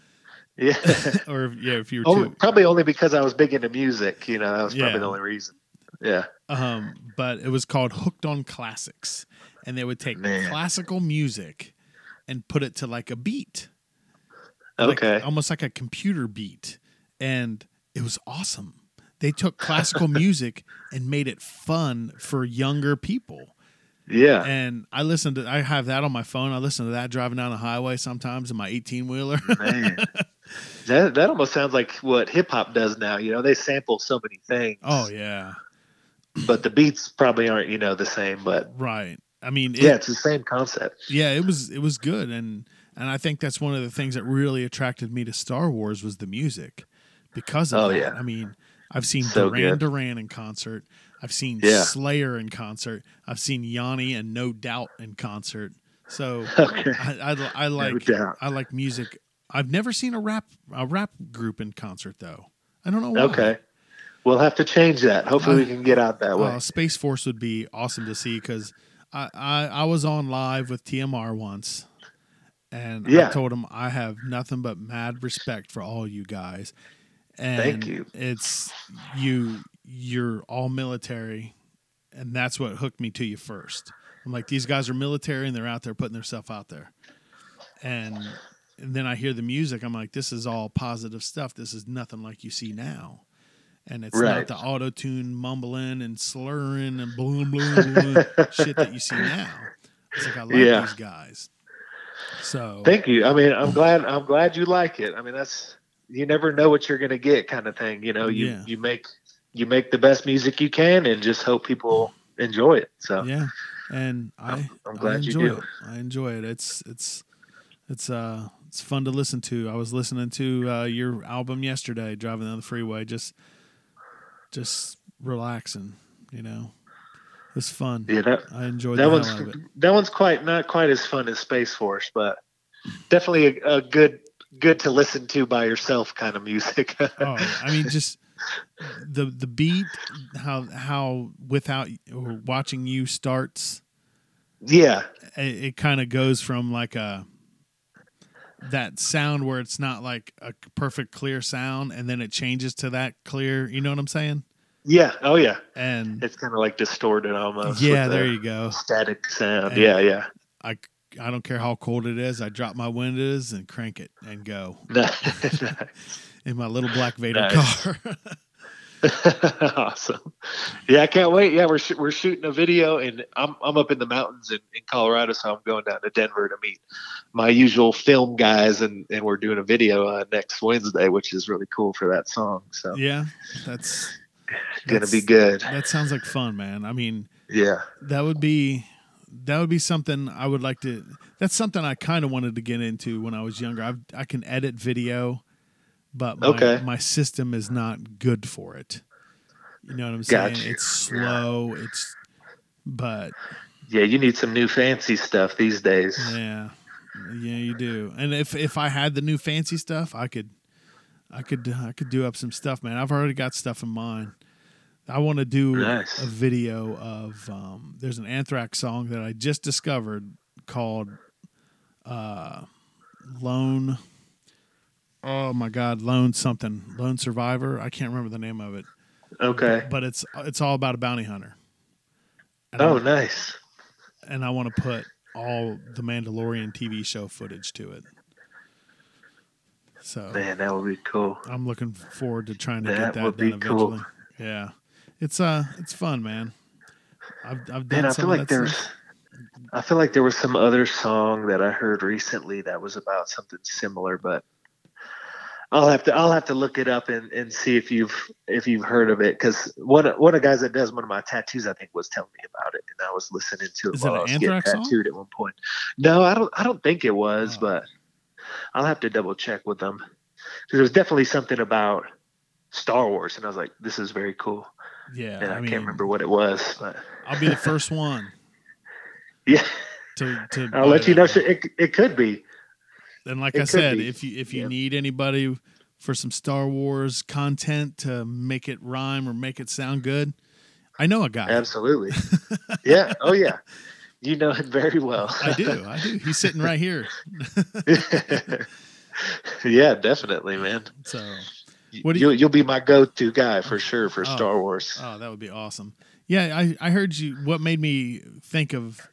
[0.57, 0.73] Yeah.
[1.29, 3.69] or if, yeah, if you were oh, too probably only because I was big into
[3.69, 4.27] music.
[4.27, 4.99] You know, that was probably Yeah.
[4.99, 5.55] the only reason.
[6.01, 6.25] Yeah.
[6.49, 9.25] um but it was called Hooked on Classics.
[9.65, 10.49] And they would take Man.
[10.49, 11.73] classical music
[12.27, 13.69] and put it to like a beat.
[14.77, 15.21] like- Okay.
[15.21, 16.79] almost like a computer beat.
[17.19, 17.65] And
[17.95, 18.75] it was awesome.
[19.19, 23.55] They took classical music and made it fun for younger people.
[24.09, 24.43] yeah.
[24.43, 26.51] And I listen to I have that on my phone.
[26.51, 29.39] I listen to that driving down the highway sometimes in my 18 wheeler.
[29.59, 29.97] Man.
[30.87, 33.15] That that almost sounds like what hip hop does now.
[33.17, 34.79] You know, they sample so many things.
[34.83, 35.53] oh yeah.
[36.45, 38.43] But the beats probably aren't, you know, the same.
[38.43, 39.17] But Right.
[39.41, 41.05] I mean, it, yeah, it's the same concept.
[41.09, 42.67] yeah, it was it was good and
[42.97, 46.03] and I think that's one of the things that really attracted me to Star Wars
[46.03, 46.83] was the music.
[47.33, 47.97] Because of Oh, that.
[47.97, 48.09] yeah.
[48.13, 48.55] I mean,
[48.91, 49.79] I've seen So Duran good.
[49.79, 50.83] Duran in concert.
[51.23, 51.83] I've seen Yeah.
[51.83, 53.03] Slayer in concert.
[53.27, 55.71] I've seen Yanni and No Doubt in concert.
[56.07, 56.91] So Okay.
[56.99, 58.37] I, I, I like doubt.
[58.41, 59.17] I like music.
[59.49, 62.45] I've never seen a rap a rap group in concert though.
[62.83, 63.21] I don't know why.
[63.21, 63.57] Okay.
[64.23, 65.25] We'll have to change that.
[65.27, 66.47] Hopefully, we can get out that way.
[66.51, 68.71] Uh, Space Force would be awesome to see because
[69.11, 71.85] I, I I was on live with TMR once,
[72.71, 73.29] and Yeah.
[73.29, 76.71] I told him I have nothing but mad respect for all you guys.
[77.37, 78.05] And Thank you.
[78.13, 78.71] It's
[79.17, 81.53] you you're all military,
[82.13, 83.91] and that's what hooked me to you first.
[84.25, 86.91] I'm like, these guys are military and they're out there putting themselves out there,
[87.81, 88.17] and
[88.79, 89.83] and then I hear the music.
[89.83, 91.53] I'm like, this is all positive stuff.
[91.53, 93.21] This is nothing like you see now.
[93.87, 94.47] And it's Right.
[94.47, 99.21] not the auto tune mumbling and slurring and blah blah blah shit that you see
[99.21, 99.71] now.
[100.15, 100.81] It's like I like Yeah.
[100.81, 101.49] these guys.
[102.41, 103.25] So Thank you.
[103.25, 104.05] I mean, I'm glad.
[104.05, 105.13] I'm glad you like it.
[105.15, 105.77] I mean, that's
[106.11, 108.03] you never know what you're gonna get, kind of thing.
[108.03, 108.63] You know, you Yeah.
[108.67, 109.07] you make
[109.53, 112.91] you make the best music you can, and just hope people enjoy it.
[112.99, 113.47] So yeah,
[113.91, 115.57] and I I'm- I'm I glad you enjoy do.
[115.57, 115.63] it.
[115.85, 116.43] I enjoy it.
[116.45, 117.23] It's it's
[117.89, 119.69] it's uh it's fun to listen to.
[119.69, 123.33] I was listening to uh, your album yesterday, driving down the freeway, just
[124.51, 125.95] just relaxing.
[126.31, 126.71] You know,
[127.55, 128.05] it's fun.
[128.07, 129.55] yeah, that I enjoyed that one's hell out of it.
[129.77, 132.37] that one's quite not quite as fun as Space Force, but
[133.09, 134.21] definitely a, a good
[134.59, 136.95] good to listen to by yourself kind of music.
[136.99, 137.09] oh,
[137.63, 138.17] I mean, just
[139.07, 139.85] the the beat,
[140.37, 143.81] how how without or watching you starts.
[144.65, 145.03] yeah,
[145.37, 147.25] It, it kind of goes from like a
[148.69, 152.89] that sound where it's not like a perfect clear sound, and then it changes to
[152.91, 153.67] that clear.
[153.69, 154.43] You know what I'm saying?
[154.83, 155.57] yeah, oh yeah.
[155.75, 157.81] And It's kind of like distorted almost.
[157.81, 158.69] yeah, there the you go.
[158.71, 159.73] Static sound.
[159.73, 160.25] And- yeah, yeah.
[160.63, 160.77] I
[161.19, 162.41] I don't care how cold it is.
[162.41, 164.77] I drop my windows and crank it and go
[166.45, 167.83] in my little black Vader Nice.
[167.83, 167.97] car.
[169.75, 170.33] awesome.
[170.87, 171.53] Yeah, I can't wait.
[171.53, 174.59] Yeah, we're sh- we're shooting a video, and I'm I'm up in the mountains in,
[174.75, 176.79] in Colorado, so I'm going down to Denver to meet
[177.33, 181.49] my usual film guys, and and we're doing a video uh, next Wednesday, which is
[181.49, 182.61] really cool for that song.
[182.71, 183.25] So yeah,
[183.65, 184.17] that's
[184.87, 185.61] gonna be good.
[185.61, 186.85] That sounds like fun, man.
[186.85, 188.85] I mean, Yeah, that would be
[189.45, 191.05] that would be something I would like to.
[191.39, 193.83] That's something I kind of wanted to get into when I was younger.
[193.83, 195.43] I I can edit video,
[196.13, 196.81] but my, Okay.
[196.83, 199.01] my system is not good for it.
[199.87, 200.53] You know what I'm saying?
[200.53, 200.69] Gotcha.
[200.69, 201.73] It's slow.
[201.75, 202.15] It's
[202.85, 203.31] but
[203.89, 204.03] yeah.
[204.03, 206.19] You need some new fancy stuff these days.
[206.33, 206.69] yeah,
[207.33, 208.13] yeah, you do.
[208.17, 210.49] And if if I had the new fancy stuff, I could,
[211.31, 212.97] I could, I could do up some stuff, man.
[212.97, 214.33] I've already got stuff in mind.
[215.07, 216.21] I want to do Nice.
[216.21, 217.49] a video of.
[217.49, 220.33] Um, there's an Anthrax song that I just discovered
[220.67, 221.09] called
[222.05, 222.63] uh,
[223.41, 223.97] "Lone."
[225.23, 227.79] Oh my God, Lone something, Lone Survivor.
[227.79, 228.85] I can't remember the name of it,
[229.39, 229.85] Okay.
[229.89, 231.55] but it's it's all about a bounty hunter.
[232.73, 233.55] And Oh, I- nice.
[234.27, 238.03] and I want to put all the Mandalorian TV show footage to it.
[240.01, 241.37] So Man, that would be cool.
[241.45, 243.93] I'm looking forward to trying to That get that would done be cool.
[243.93, 244.05] eventually.
[244.39, 244.69] Yeah,
[245.21, 246.53] it's uh, it's fun, man.
[247.45, 248.75] I've I've done Man, I feel like there's.
[248.75, 248.91] stuff.
[249.73, 253.29] I feel like there was some other song that I heard recently that was about
[253.29, 254.43] something similar, but
[255.71, 258.13] I'll have to I'll have to look it up and, and see if you've
[258.47, 261.03] if you've heard of it because one of- one of the guys that does one
[261.03, 263.89] of my tattoos I think was telling me about it and I was listening to
[263.89, 264.83] it Is it while an I was getting song?
[264.83, 265.55] tattooed at one point.
[265.97, 267.61] No, I don't I don't think it was, Oh.
[267.61, 267.83] but
[268.73, 269.99] I'll have to double check with them.
[269.99, 270.09] 'Cause
[270.71, 272.05] There was definitely something about
[272.71, 274.65] Star Wars, and I was like, "This is very cool,"
[275.15, 276.95] Yeah, and I, I mean, can't remember what it was, but
[277.27, 278.31] I'll be the first one
[279.45, 279.63] yeah,
[280.17, 280.69] to to.
[280.73, 281.23] I'll let you know.
[281.23, 281.45] one.
[281.45, 282.43] It, it could be.
[283.25, 284.07] And like it I said, be.
[284.07, 284.67] if you if you Yeah.
[284.67, 285.57] need anybody
[285.99, 290.33] for some Star Wars content to make it rhyme or make it sound good,
[290.97, 291.47] I know a guy.
[291.49, 292.11] Absolutely.
[292.85, 293.13] yeah.
[293.21, 293.57] Oh, yeah.
[294.21, 295.35] You know him very well.
[295.43, 295.83] I do.
[295.85, 296.17] I do.
[296.19, 297.07] He's sitting right here.
[299.65, 300.83] yeah, definitely, man.
[301.05, 301.19] So,
[302.03, 304.35] What do you, you'll be my go-to guy for sure for Oh.
[304.35, 304.97] Star Wars.
[305.01, 305.93] oh, that would be awesome.
[306.27, 307.35] Yeah, I I heard you.
[307.43, 309.09] What made me think of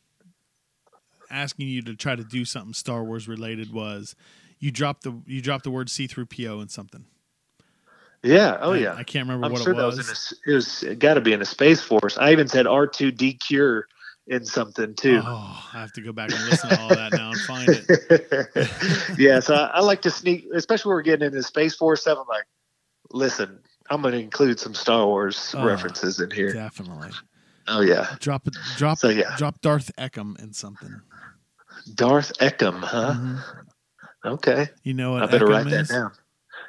[1.31, 4.15] asking you to try to do something Star Wars related was
[4.59, 7.05] you dropped the you dropped the word C-3PO in something.
[8.23, 8.57] yeah.
[8.61, 8.95] Oh I- yeah.
[8.95, 9.99] I can't remember I'm what sure it that was.
[9.99, 12.17] was in a, it was it got to be in a space force.
[12.19, 13.83] I even said R2-Decure
[14.29, 15.21] in something too.
[15.25, 19.19] Oh, I have to go back and listen to all that now and find it.
[19.19, 22.19] yeah, so I, I like to sneak, especially when we're getting into Space Force stuff.
[22.21, 22.45] I'm like,
[23.13, 23.59] listen,
[23.91, 26.53] I'm going to include some Star Wars Oh, references in here.
[26.53, 27.11] Definitely.
[27.67, 28.49] Oh yeah, Drop.
[28.77, 28.99] Drop.
[28.99, 29.35] So, yeah.
[29.37, 31.01] Drop Darth Ekim in something.
[31.95, 33.15] Darth Ekim, huh?
[33.15, 33.43] Mhm.
[34.25, 35.89] Okay, You know what I better Ekim write that is?
[35.89, 36.13] down.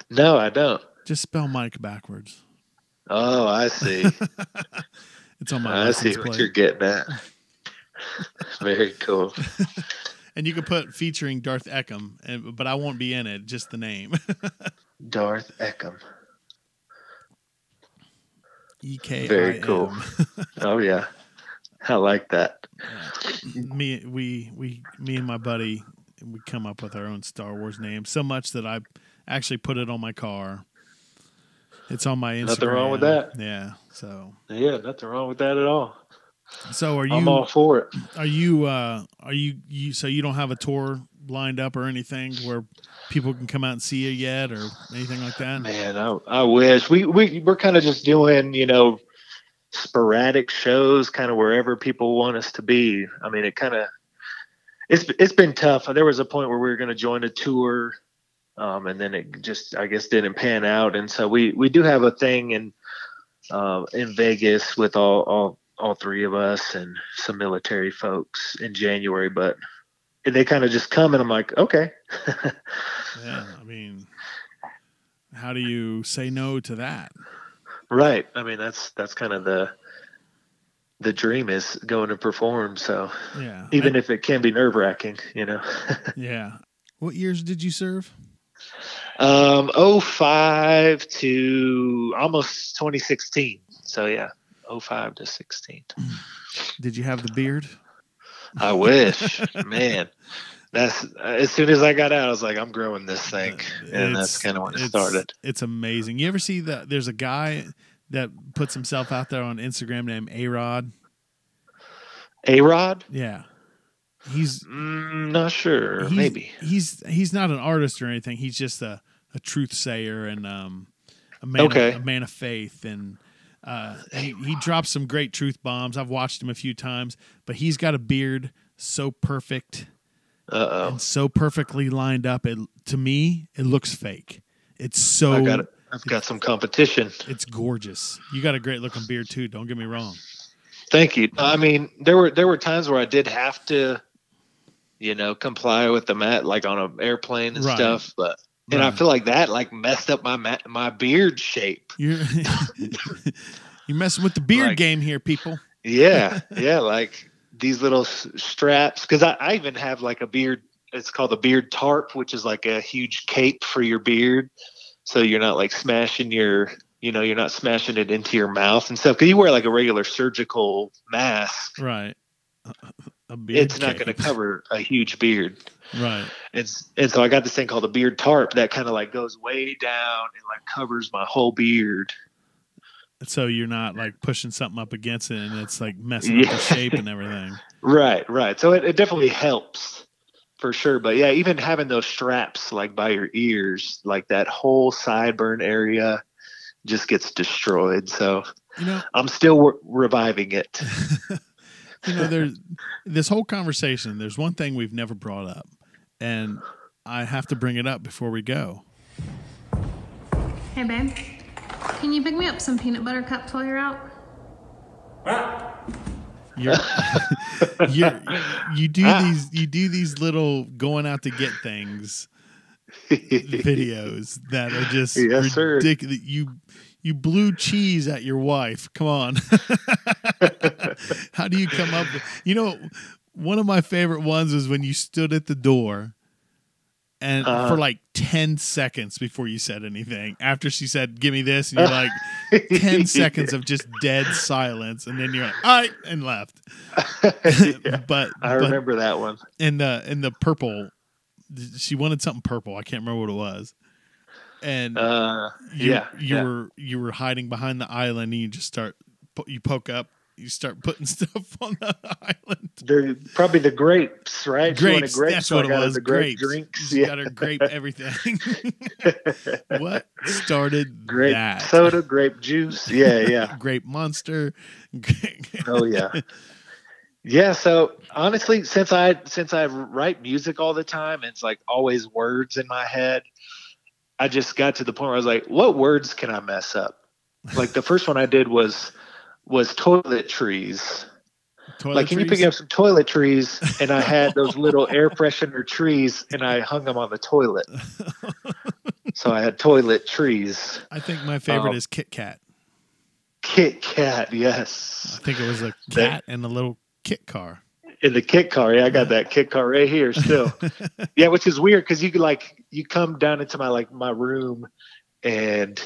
[0.10, 0.82] No, I don't.
[1.06, 2.42] Just spell Mike backwards.
[3.10, 4.06] Oh, I see.
[5.42, 6.40] It's on my I see what plate.
[6.40, 7.08] you're getting at.
[8.62, 9.34] Very cool.
[10.36, 13.46] And you can put featuring Darth and, but I won't be in it.
[13.46, 14.14] Just the name.
[15.10, 15.96] Darth Ekim.
[18.82, 19.94] E K Very cool.
[20.62, 21.06] Oh yeah,
[21.88, 22.68] I like that.
[23.56, 25.84] me we we me and my buddy
[26.26, 28.80] we come up with our own Star Wars name so much that I
[29.28, 30.66] actually put it on my car.
[31.90, 32.48] It's on my Instagram.
[32.48, 33.32] Nothing wrong with that.
[33.38, 33.72] Yeah.
[33.92, 35.96] So Yeah, nothing wrong with that at all.
[36.72, 37.14] so are you?
[37.16, 37.88] I'm all for it.
[38.18, 41.86] are you uh are you you so you don't have a tour lined up or
[41.86, 42.64] anything where
[43.10, 45.62] people can come out and see you yet or anything like that?
[45.62, 49.00] Man, I, I wish we we we're kind of just doing you know
[49.72, 53.06] sporadic shows, kind of wherever people want us to be.
[53.24, 53.88] I mean, it kind of
[54.90, 55.86] it's it's been tough.
[55.86, 57.94] There was a point where we were going to join a tour,
[58.58, 60.96] um, and then it just I guess didn't pan out.
[60.96, 62.74] And so we we do have a thing in
[63.52, 68.74] uh, in Vegas with all all all three of us and some military folks in
[68.74, 69.56] January, but
[70.26, 71.92] they kind of just come and I'm like, okay.
[73.24, 74.08] Yeah, I mean
[75.34, 77.12] how do you say no to that?
[77.90, 78.26] Right.
[78.36, 79.70] I mean, that's that's kind of the
[81.02, 82.78] the dream is going to perform.
[82.78, 83.68] So Yeah.
[83.72, 85.62] even I- if it can be nerve wracking, you know.
[86.16, 86.58] yeah.
[87.00, 88.12] What years did you serve?
[89.20, 89.70] um,
[90.02, 93.60] 05 to almost 2016.
[93.70, 94.30] So yeah,
[94.80, 95.84] 05 to 16.
[96.82, 97.68] Did you have the beard?
[98.58, 100.10] I wish, man.
[100.72, 103.60] That's as soon as I got out, I was like, I'm growing this thing,
[103.92, 105.34] and that's kind of when it started.
[105.44, 106.20] It's amazing.
[106.20, 106.90] You ever see that?
[106.90, 107.66] There's a guy
[108.12, 110.92] that puts himself out there on Instagram named A Rod.
[112.48, 113.04] A Rod?
[113.10, 113.44] Yeah,
[114.32, 116.04] he's Mm, not sure.
[116.08, 116.52] he's, Maybe.
[116.62, 118.38] he's he's not an artist or anything.
[118.38, 119.02] He's just a,
[119.34, 120.88] a truth sayer and um,
[121.42, 121.94] a man Okay.
[121.94, 123.18] of, a man of faith and.
[123.64, 125.98] Uh, he, he drops some great truth bombs.
[125.98, 129.88] I've watched him a few times, but he's got a beard so perfect
[130.52, 130.88] Uh oh.
[130.90, 132.46] and so perfectly lined up.
[132.46, 134.42] It to me, it looks fake.
[134.78, 135.68] It's so I got it.
[135.92, 137.12] I've got some competition.
[137.28, 138.20] It's gorgeous.
[138.34, 139.48] You got a great looking beard too.
[139.48, 140.16] Don't get me wrong.
[140.92, 141.30] Thank you.
[141.38, 144.02] I mean, there were there were times where I did have to,
[145.00, 147.76] you know, comply with the mat like on an airplane and Right.
[147.76, 148.14] stuff.
[148.16, 148.40] But
[148.72, 151.94] and I feel like that like messed up my ma- my beard shape.
[151.98, 152.20] You're
[153.88, 155.60] you're messing with the beard Like- game here, people.
[155.84, 159.02] Yeah, yeah, like these little s- straps.
[159.02, 160.62] Because I, I even have like a beard.
[160.92, 164.50] It's called a beard tarp, which is like a huge cape for your beard,
[165.04, 166.72] so you're not like smashing your.
[167.02, 169.16] You know, you're not smashing it into your mouth and stuff.
[169.16, 172.14] Because you wear like a regular surgical mask, Right.
[173.30, 175.58] It's not going to cover a huge beard.
[176.00, 176.26] Right.
[176.54, 179.12] And, and so I got this thing called a beard tarp that kind of like
[179.12, 182.12] goes way down and like covers my whole beard.
[183.24, 186.58] So you're not like pushing something up against it and it's like messing up the
[186.58, 187.54] shape and everything.
[187.82, 188.60] Right, right.
[188.60, 190.06] So it, it definitely helps
[190.58, 191.00] for sure.
[191.00, 196.22] But yeah, even having those straps like by your ears, like that whole sideburn area
[196.86, 198.10] just gets destroyed.
[198.10, 198.44] So
[198.78, 200.82] You know, I'm still re- reviving it.
[202.08, 202.60] you know, there's
[203.06, 204.18] this whole conversation.
[204.18, 205.68] There's one thing we've never brought up,
[206.20, 206.60] and
[207.06, 208.84] I have to bring it up before we go.
[210.76, 211.12] Hey, babe.
[212.00, 214.00] Can you pick me up some peanut butter cups while you're out?
[216.58, 216.76] You're,
[217.90, 218.22] you're,
[218.76, 222.28] you do these you do these little going out to get things
[223.10, 225.80] videos that are just Yes, sir.
[225.82, 226.50] You
[227.02, 228.90] you blew cheese at your wife.
[228.94, 229.36] Come on.
[231.34, 232.78] How do you come up with you know
[233.34, 236.14] one of my favorite ones was when you stood at the door
[237.22, 237.68] and Uh-huh.
[237.70, 240.36] for like 10 seconds before you said anything.
[240.40, 242.12] After she said, Give me this, and you're like
[242.82, 246.60] 10 seconds of just dead silence, and then you're like, all right, and left.
[247.86, 249.38] Yeah, but I but remember that one.
[249.58, 250.90] in the in the purple
[251.78, 253.74] she wanted something purple i can't remember what it was
[254.64, 256.44] and Uh, you, yeah, you yeah.
[256.44, 258.96] were you were hiding behind the island and you just start
[259.48, 264.76] you poke up you start putting stuff on the island They're probably the grapes, right?
[264.76, 266.92] Grapes, grapes, that's what it was The grape grapes drinks.
[266.94, 267.08] you Yeah.
[267.08, 268.40] got her grape everything
[269.80, 272.90] what started grape that soda, grape juice.
[272.90, 273.56] Yeah, yeah.
[273.60, 274.54] grape monster
[275.68, 276.10] Oh yeah.
[277.24, 282.08] Yeah, so honestly, since I since I write music all the time, it's like always
[282.08, 283.24] words in my head.
[284.20, 286.76] I just got to the point where I was like, what words can I mess
[286.76, 286.98] up?
[287.56, 288.92] Like the first one I did was
[289.46, 291.06] was toilet toiletries.
[291.86, 293.80] like can you pick up some toiletries?
[293.82, 297.66] And I had those little air freshener trees and I hung them on the toilet.
[299.16, 300.82] So I had toilet trees.
[300.92, 302.40] i think my favorite Um, is kit kat
[303.42, 305.18] Kit Kat, yes.
[305.20, 307.64] i think it was a That- cat and a little kit car
[308.02, 308.74] in the kit car.
[308.74, 310.54] Yeah, I got that kit car right here still.
[311.16, 314.10] yeah, which is weird because you could like you come down into my like my
[314.10, 314.68] room
[315.24, 315.80] and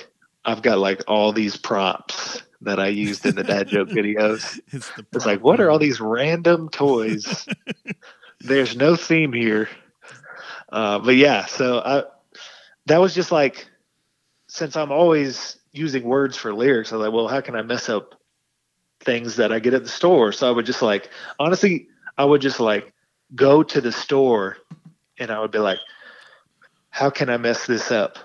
[0.46, 4.60] I've got like all these props that I used in the dad joke videos.
[4.72, 7.48] it's It's like, what are all these random toys?
[8.40, 9.70] There's no theme here.
[10.72, 12.04] Uh, but yeah, so I
[12.88, 13.68] that was just like
[14.48, 16.92] since I'm always using words for lyrics.
[16.92, 18.16] I was like, well, how can I mess up
[19.00, 20.32] things that I get at the store?
[20.32, 21.10] So I would just like,
[21.40, 21.88] honestly,
[22.18, 22.94] I would just like
[23.36, 24.58] go to the store
[25.18, 25.80] and I would be like,
[26.90, 28.18] how can I mess this up?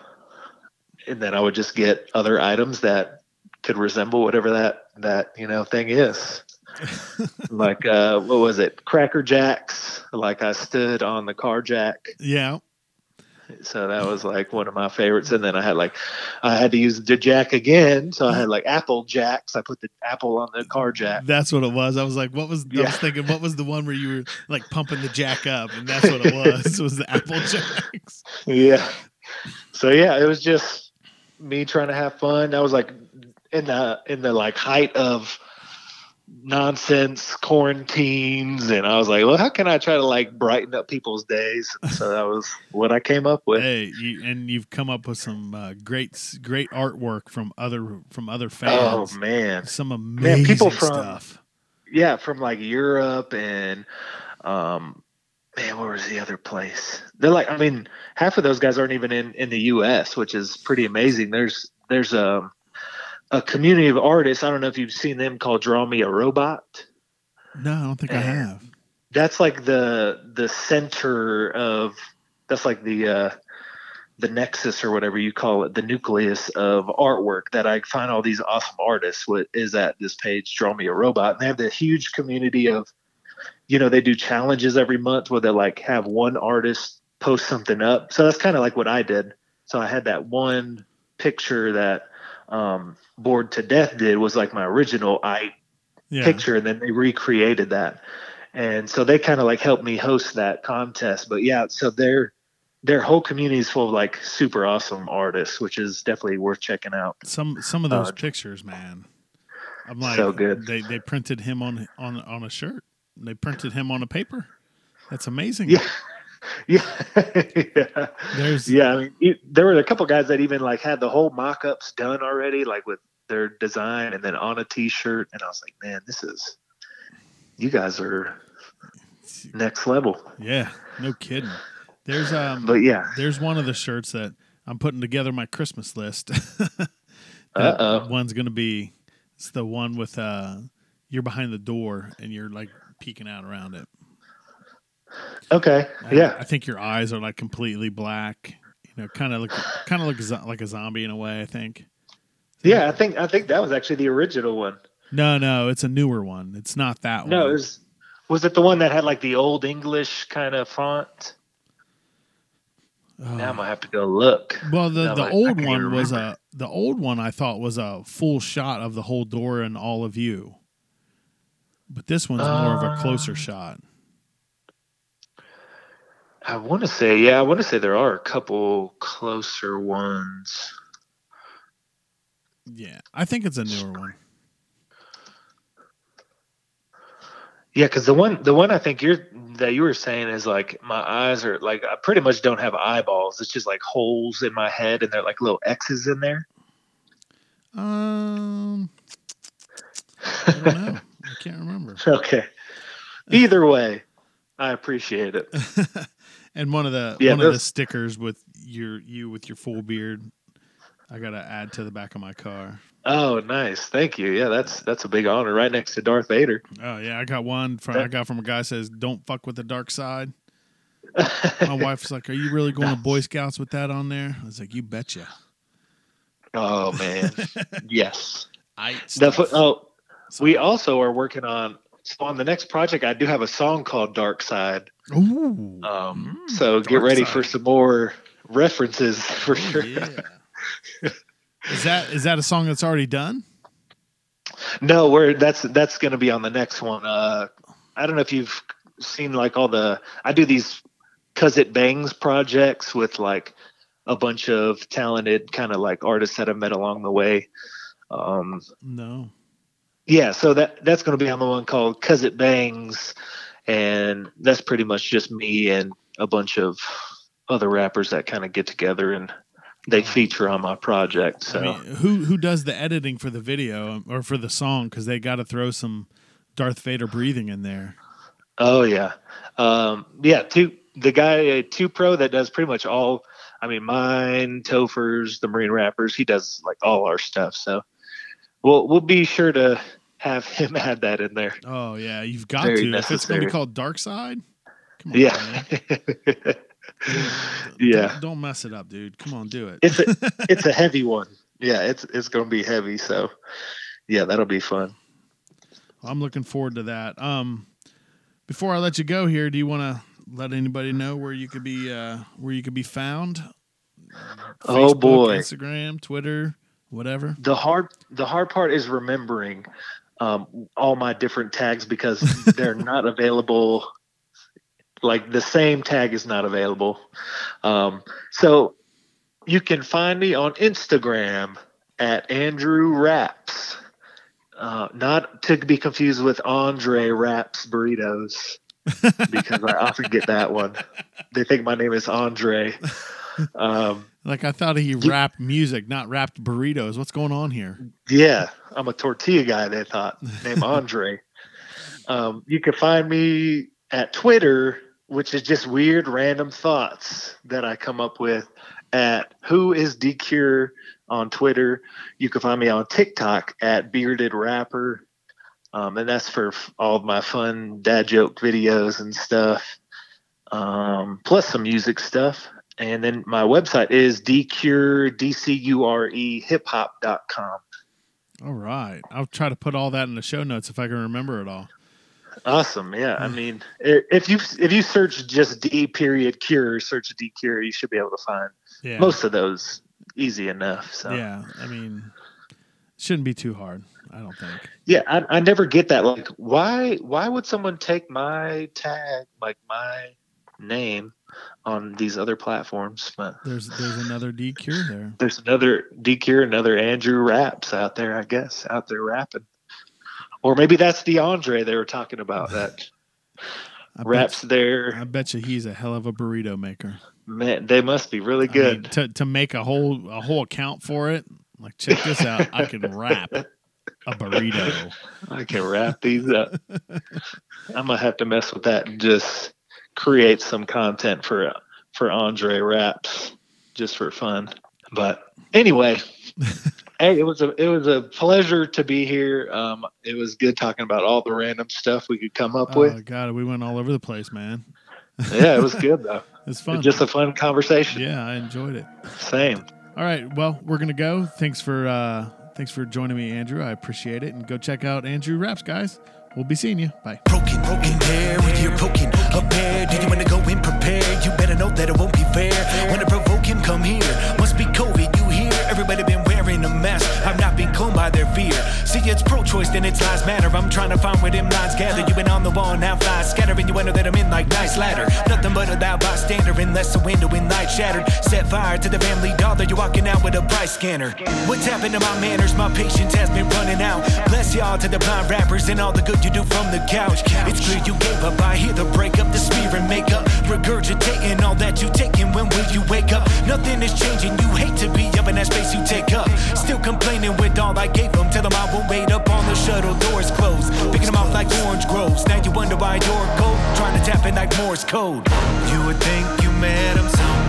[1.06, 3.22] And then I would just get other items that
[3.62, 6.42] could resemble whatever that that you know thing is.
[7.50, 8.84] like uh, what was it?
[8.84, 10.04] Cracker Jacks.
[10.12, 12.58] Like I stood on the car jack Yeah.
[13.62, 15.32] So that was like one of my favorites.
[15.32, 15.96] And then I had like,
[16.42, 18.12] I had to use the jack again.
[18.12, 19.56] So I had like Apple Jacks.
[19.56, 21.24] I put the apple on the car jack.
[21.24, 21.96] That's what it was.
[21.96, 24.24] I was like, what was I was thinking what was the one where you were
[24.48, 26.80] like pumping the jack up and that's what it was.
[26.80, 28.22] was the apple jacks.
[28.46, 28.86] Yeah.
[29.72, 30.92] So yeah, it was just
[31.38, 32.54] me trying to have fun.
[32.54, 32.92] I was like
[33.52, 35.38] in the in the like height of
[36.42, 40.88] nonsense quarantines and I was like, well, how can I try to like brighten up
[40.88, 41.76] people's days?
[41.82, 43.62] And so that was what I came up with.
[43.62, 48.28] Hey, you, and you've come up with some uh, great great artwork from other from
[48.28, 49.14] other fans.
[49.14, 49.66] Oh man.
[49.66, 51.38] some amazing people from- stuff.
[51.90, 53.84] yeah, from like Europe and
[54.44, 55.02] um
[55.56, 57.02] man, where was the other place?
[57.18, 60.34] They're like I mean, half of those guys aren't even in in the US, which
[60.34, 61.30] is pretty amazing.
[61.30, 62.50] There's there's a
[63.30, 64.42] a community of artists.
[64.42, 66.86] I don't know if you've seen them called Draw Me a Robot.
[67.62, 68.62] No, I don't think I have.
[69.10, 71.94] That's like the the center of
[72.48, 73.30] that's like the uh
[74.18, 78.20] the nexus or whatever you call it, the nucleus of artwork that I find all
[78.20, 81.34] these awesome artists what is at this page, Draw Me a Robot.
[81.34, 82.88] And they have this huge community of,
[83.68, 87.80] you know, they do challenges every month where they like have one artist post something
[87.80, 88.12] up.
[88.12, 89.34] So that's kind of like what I did.
[89.66, 90.84] So I had that one
[91.18, 92.08] picture that
[92.48, 95.54] um, Bored to Death did was like my original I
[96.10, 96.24] Yeah.
[96.24, 98.02] picture and then they recreated that
[98.54, 102.32] and so they kind of like helped me host that contest but yeah so their
[102.82, 106.94] their whole community is full of like super awesome artists which is definitely worth checking
[106.94, 109.04] out Some some of those Uh, pictures, man.
[109.86, 110.66] I'm like So good.
[110.66, 112.84] They they printed him on on on a shirt.
[113.16, 114.46] They printed him on a paper.
[115.10, 115.70] That's amazing.
[115.70, 115.82] yeah
[116.66, 116.84] yeah
[117.16, 121.00] yeah There's yeah i mean it, there were a couple guys that even like had
[121.00, 125.42] the whole mock-ups done already like with their design and then on a t-shirt and
[125.42, 126.56] i was like man this is
[127.56, 128.34] you guys are
[129.54, 130.70] next level yeah,
[131.00, 131.50] no kidding.
[132.04, 134.34] There's um but yeah there's one of the shirts that
[134.66, 136.30] I'm putting together my Christmas list.
[137.54, 138.08] That Uh-oh.
[138.08, 138.92] One's gonna be
[139.34, 140.58] it's the one with uh
[141.08, 142.68] you're behind the door and you're like
[143.00, 143.88] peeking out around it.
[145.52, 148.54] Okay I- yeah I think your eyes are like completely black.
[148.84, 149.50] You know, kind of look
[149.86, 151.40] kind of look zo- like a zombie in a way.
[151.40, 151.86] I think.
[152.64, 154.76] yeah i think i think that was actually the original one
[155.12, 156.54] No, no, it's a newer one.
[156.56, 157.30] It's not that one.
[157.30, 157.80] No, was
[158.28, 161.34] was it the one that had like the old English kind of font?
[163.20, 163.34] Oh.
[163.36, 164.60] Now I'm gonna have to go look.
[164.72, 167.30] Well, the, No, the I- I old can't one was a the old one I
[167.30, 170.56] thought was a full shot of the whole door and all of you.
[171.88, 173.80] But this one's more of a closer Uh, shot.
[176.48, 180.72] I want to say, yeah, I want to say there are a couple closer ones.
[182.64, 184.14] Yeah, I think it's a newer one.
[187.74, 190.82] Yeah, because the one the one I think you're that you were saying is like
[190.82, 193.42] my eyes are like I pretty much don't have eyeballs.
[193.42, 196.48] It's just like holes in my head, and they're like little X's in there.
[197.76, 198.88] Um,
[200.24, 200.98] I don't know.
[201.24, 201.96] I can't remember.
[202.06, 202.46] Okay.
[203.30, 204.02] Either way,
[204.58, 205.54] I appreciate it.
[206.58, 209.80] and one of the Yeah, one of the stickers with your you with your full
[209.80, 210.30] beard,
[211.08, 212.80] I gotta add to the back of my car.
[213.04, 213.86] Oh, nice.
[213.86, 214.32] Thank you.
[214.32, 215.54] Yeah, that's that's a big honor.
[215.54, 216.62] Right next to Darth Vader.
[216.82, 219.56] Oh yeah, I got one from I got from a guy says, "Don't fuck with
[219.56, 220.32] the dark side."
[221.62, 224.44] My wife's like, "Are you really going to Boy Scouts with that on there?" I
[224.44, 225.28] was like, "You betcha."
[226.54, 227.30] oh man.
[227.88, 228.48] yes.
[228.76, 229.88] I The fo- oh,
[230.40, 231.78] we also are working on
[232.08, 233.04] so on the next project.
[233.04, 234.90] I do have a song called Dark Side.
[235.14, 235.80] Ooh.
[235.82, 237.32] Um, Mm, so get ready Side.
[237.32, 238.14] for some more
[238.48, 239.84] references for Oh, sure.
[239.84, 240.08] yeah.
[241.70, 243.44] is that is that a song that's already done?
[244.80, 247.04] No, we're that's that's going to be on the next one.
[247.04, 247.48] Uh,
[247.96, 248.62] I don't know if you've
[249.00, 250.82] seen like all the I do these
[251.34, 253.54] cuz it bangs projects with like
[254.06, 257.48] a bunch of talented kind of like artists that I've met along the way.
[258.10, 259.28] Um, No.
[260.08, 263.14] Yeah, so that that's going to be on the one called cuz it bangs
[263.66, 266.78] and that's pretty much just me and a bunch of
[267.48, 269.32] other rappers that kind of get together and
[269.86, 271.44] they feature on my project.
[271.44, 274.50] So I mean, who who does the editing for the video um, or for the
[274.50, 274.88] song?
[274.88, 276.06] Because they got to throw some
[276.56, 277.94] Darth Vader breathing in there.
[278.58, 279.12] Oh yeah,
[279.56, 280.42] um, yeah.
[280.42, 283.24] Two the guy uh, two pro that does pretty much all
[283.60, 286.14] I mean, mine, Topher's, the Marine Rappers.
[286.14, 287.54] He does like all our stuff.
[287.54, 287.82] So
[288.62, 289.80] we'll we'll be sure to
[290.18, 291.54] have him add that in there.
[291.64, 292.98] Oh yeah, you've got Very to.
[292.98, 294.40] If it's going to be called Dark Side,
[294.98, 295.62] come on, Yeah,
[297.78, 298.08] yeah.
[298.08, 299.18] Don't, don't mess it up, dude.
[299.18, 299.78] Come on, do it.
[299.82, 300.14] It's a
[300.48, 301.28] it's a heavy one.
[301.60, 302.98] Yeah, it's it's gonna be heavy.
[302.98, 303.30] So
[304.06, 304.94] yeah, that'll be fun.
[306.02, 307.20] I'm looking forward to that.
[307.20, 307.66] Um,
[308.46, 310.02] before I let you go here, do you want to
[310.32, 313.42] let anybody know where you could be uh, where you could be found?
[314.64, 315.38] Oh, boy.
[315.38, 316.56] Instagram, Twitter,
[316.90, 317.36] whatever.
[317.38, 319.66] the hard the hard part is remembering
[320.20, 322.20] um, all my different tags because
[322.56, 323.86] they're not available.
[325.02, 326.98] Like the same tag is not available.
[327.62, 328.02] Um,
[328.32, 328.74] so
[329.46, 331.56] you can find me on instagram
[331.98, 333.76] at andrew raps.
[334.56, 338.58] Uh, not to be confused with andre raps burritos
[339.30, 340.74] because i often get that one.
[341.32, 342.74] They think my name is andre.
[343.54, 346.98] Um, Like I thought he rapped music, not rapped burritos.
[346.98, 347.78] What's going on here?
[348.10, 349.68] Yeah, I'm a tortilla guy.
[349.68, 351.18] They thought named Andre.
[352.08, 357.74] um, you can find me at Twitter, which is just weird, random thoughts that I
[357.74, 358.46] come up with
[358.92, 360.74] at Who is Decure
[361.08, 361.80] on Twitter.
[362.18, 365.06] You can find me on TikTok at Bearded Rapper,
[365.72, 369.78] um, and that's for f- all of my fun dad joke videos and stuff,
[370.52, 372.46] um, plus some music stuff.
[372.78, 375.20] And then my website is D-C-U-R-E,
[376.40, 377.58] hip-hop.com.
[378.44, 381.02] All right, I'll try to put all that in the show notes if I can
[381.02, 381.68] remember it all.
[382.46, 382.94] Awesome.
[382.94, 383.16] Yeah.
[383.18, 383.34] I hmm.
[383.34, 387.98] mean, if you if you search just D period cure, search Decure, you should be
[387.98, 388.50] able to find
[388.82, 389.82] Yeah, most of those
[390.16, 390.92] easy enough.
[390.94, 391.42] So yeah.
[391.58, 392.12] I mean,
[392.96, 393.82] shouldn't be too hard.
[394.10, 394.70] I don't think.
[394.86, 396.04] yeah, I, I never get that.
[396.04, 400.14] Like, why why would someone take my tag, like my
[400.58, 401.12] name,
[401.64, 403.12] on these other platforms?
[403.16, 405.12] But There's there's another Decure there.
[405.18, 409.46] there's another Decure, another Andrew Raps out there, I guess, out there rapping.
[410.42, 412.88] Or maybe that's the Andre they were talking about that
[413.96, 414.94] I raps Bet, there.
[414.96, 417.00] I bet you he's a hell of a burrito maker.
[417.26, 418.82] Man, they must be really I good.
[418.82, 421.24] mean, to to make a whole a whole account for it.
[421.58, 422.46] Like, check this out.
[422.52, 424.92] I can rap a burrito.
[425.28, 426.54] I can wrap these up.
[426.70, 429.52] I'm gonna have to mess with that and just
[429.98, 431.52] create some content for
[431.92, 433.32] for Andre raps
[433.74, 434.48] just for fun.
[434.92, 435.98] But anyway,
[437.00, 439.50] hey, it was a it was a pleasure to be here.
[439.52, 442.92] Um, it was good talking about all the random stuff we could come up with.
[442.92, 443.04] Oh with.
[443.06, 444.64] God, we went all over the place, man.
[445.32, 446.22] Yeah, it was good though.
[446.46, 446.80] It's fun.
[446.80, 448.00] Just a fun conversation.
[448.00, 448.86] yeah, I enjoyed it.
[449.18, 449.66] Same.
[449.98, 451.26] All right, well, we're gonna go.
[451.26, 453.62] Thanks for uh thanks for joining me, Andrew.
[453.62, 454.32] I appreciate it.
[454.32, 456.00] And go check out Andrew Raps, guys.
[456.34, 456.92] We'll be seeing you.
[457.04, 457.20] Bye.
[457.24, 457.98] broken, broken
[458.78, 459.10] poking.
[459.90, 461.24] Do you wanna go in prepared?
[461.24, 462.52] You better know that it won't be fair.
[462.90, 463.60] Wanna provoke him?
[463.62, 464.34] Come here.
[464.38, 464.87] Must be COVID,
[468.98, 470.48] See, it's pro-choice, then it's lives matter.
[470.56, 472.00] I'm trying to find where them lines gather.
[472.08, 473.68] You been on the wall, now flies scattering.
[473.68, 475.06] You know that I'm in like nice ladder.
[475.28, 478.10] Nothing but a loud bystander, unless a window in light shattered.
[478.24, 479.64] Set fire to the family dollar.
[479.64, 481.10] You're walking out with a price scanner.
[481.46, 482.54] What's happened to my manners?
[482.56, 484.04] My patience has been running out.
[484.28, 487.22] Bless y'all to the blind rappers and all the good you do from the couch.
[487.46, 488.40] It's clear you gave up.
[488.40, 490.24] I hear the break up, the spear and makeup.
[490.50, 492.32] Regurgitating all that you taking.
[492.32, 493.28] When will you wake up?
[493.46, 494.32] Nothing is changing.
[494.40, 496.28] You hate to be up in that space you take up.
[496.56, 498.30] Still complaining with all I gave them.
[498.30, 499.94] Tell them I will wait up on the shuttle.
[499.94, 500.72] Doors closed.
[500.92, 502.26] Picking them off like orange groves.
[502.26, 503.58] Now you wonder why you're cold.
[503.76, 505.26] Trying to tap in like Morse code.
[505.70, 507.47] You would think you met him somewhere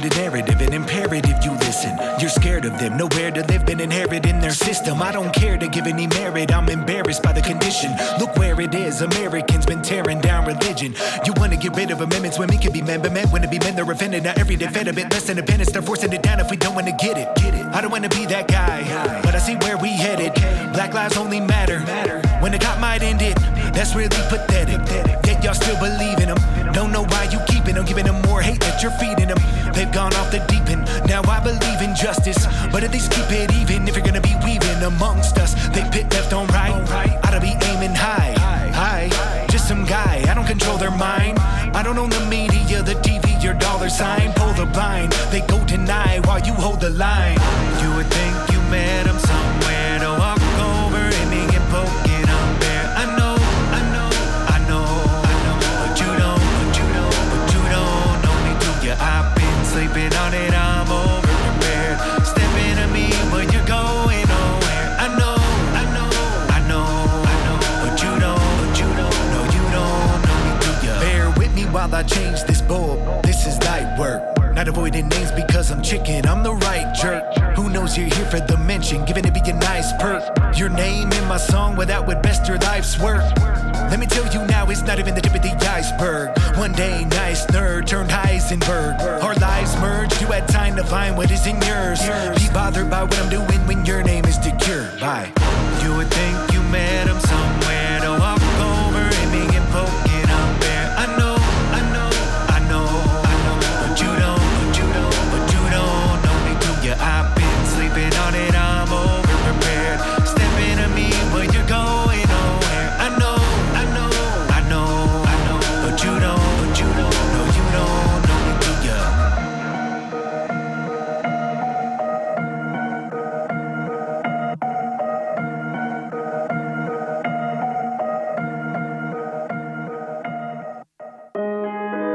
[0.00, 1.36] with a narrative, an imperative.
[1.42, 2.20] You listen.
[2.20, 5.00] You're scared of them, nowhere to live, been inheriting their system.
[5.02, 6.52] I don't care to give any merit.
[6.52, 7.92] I'm embarrassed by the condition.
[8.18, 9.00] Look where it is.
[9.00, 10.94] Americans been tearing down religion.
[11.24, 13.58] You wanna get rid of amendments when we can be men, but men wanna be
[13.58, 13.76] men.
[13.76, 14.24] They're offended.
[14.24, 15.70] Now every fed a bit less independence.
[15.70, 17.28] They're forcing it down if we don't wanna get it.
[17.36, 17.66] Get it.
[17.66, 18.78] I don't wanna be that guy,
[19.22, 20.34] but I see where we headed.
[20.72, 21.80] Black lives only matter
[22.40, 23.36] when the cop might end it.
[23.72, 24.80] That's really pathetic.
[25.26, 26.38] Yet y'all still believe in them.
[26.72, 29.38] Don't know why you keeping them, giving them more hate that you're feeding them.
[29.74, 30.84] They've gone off the deep end.
[31.06, 33.86] Now I believe in justice, but at least keep it even.
[33.86, 36.72] If you're gonna be weaving amongst us, they pit left on right.
[37.24, 38.32] Oughta be aiming high,
[38.72, 39.46] high.
[39.48, 40.24] Just some guy.
[40.28, 41.38] I don't control their mind.
[41.74, 44.32] I don't own the media, the TV, your dollar sign.
[44.34, 45.12] Pull the blind.
[45.30, 47.38] They go deny while you hold the line.
[47.82, 49.18] You would think you met him
[71.98, 73.24] I change this bulb.
[73.24, 74.22] This is light work.
[74.54, 77.24] Not avoiding names because I'm chicken, I'm the right jerk.
[77.56, 80.22] Who knows you're here for the mention, giving it be a nice perk.
[80.56, 83.24] Your name in my song, well, that would best your life's work.
[83.90, 86.38] Let me tell you now, it's not even the tip of the iceberg.
[86.56, 89.00] One day, nice nerd turned Heisenberg.
[89.20, 92.00] Our lives merged, you had time to find what is in yours.
[92.38, 94.88] Be bothered by what I'm doing when your name is the cure.
[95.00, 95.32] Bye.
[95.82, 97.18] You would think you met him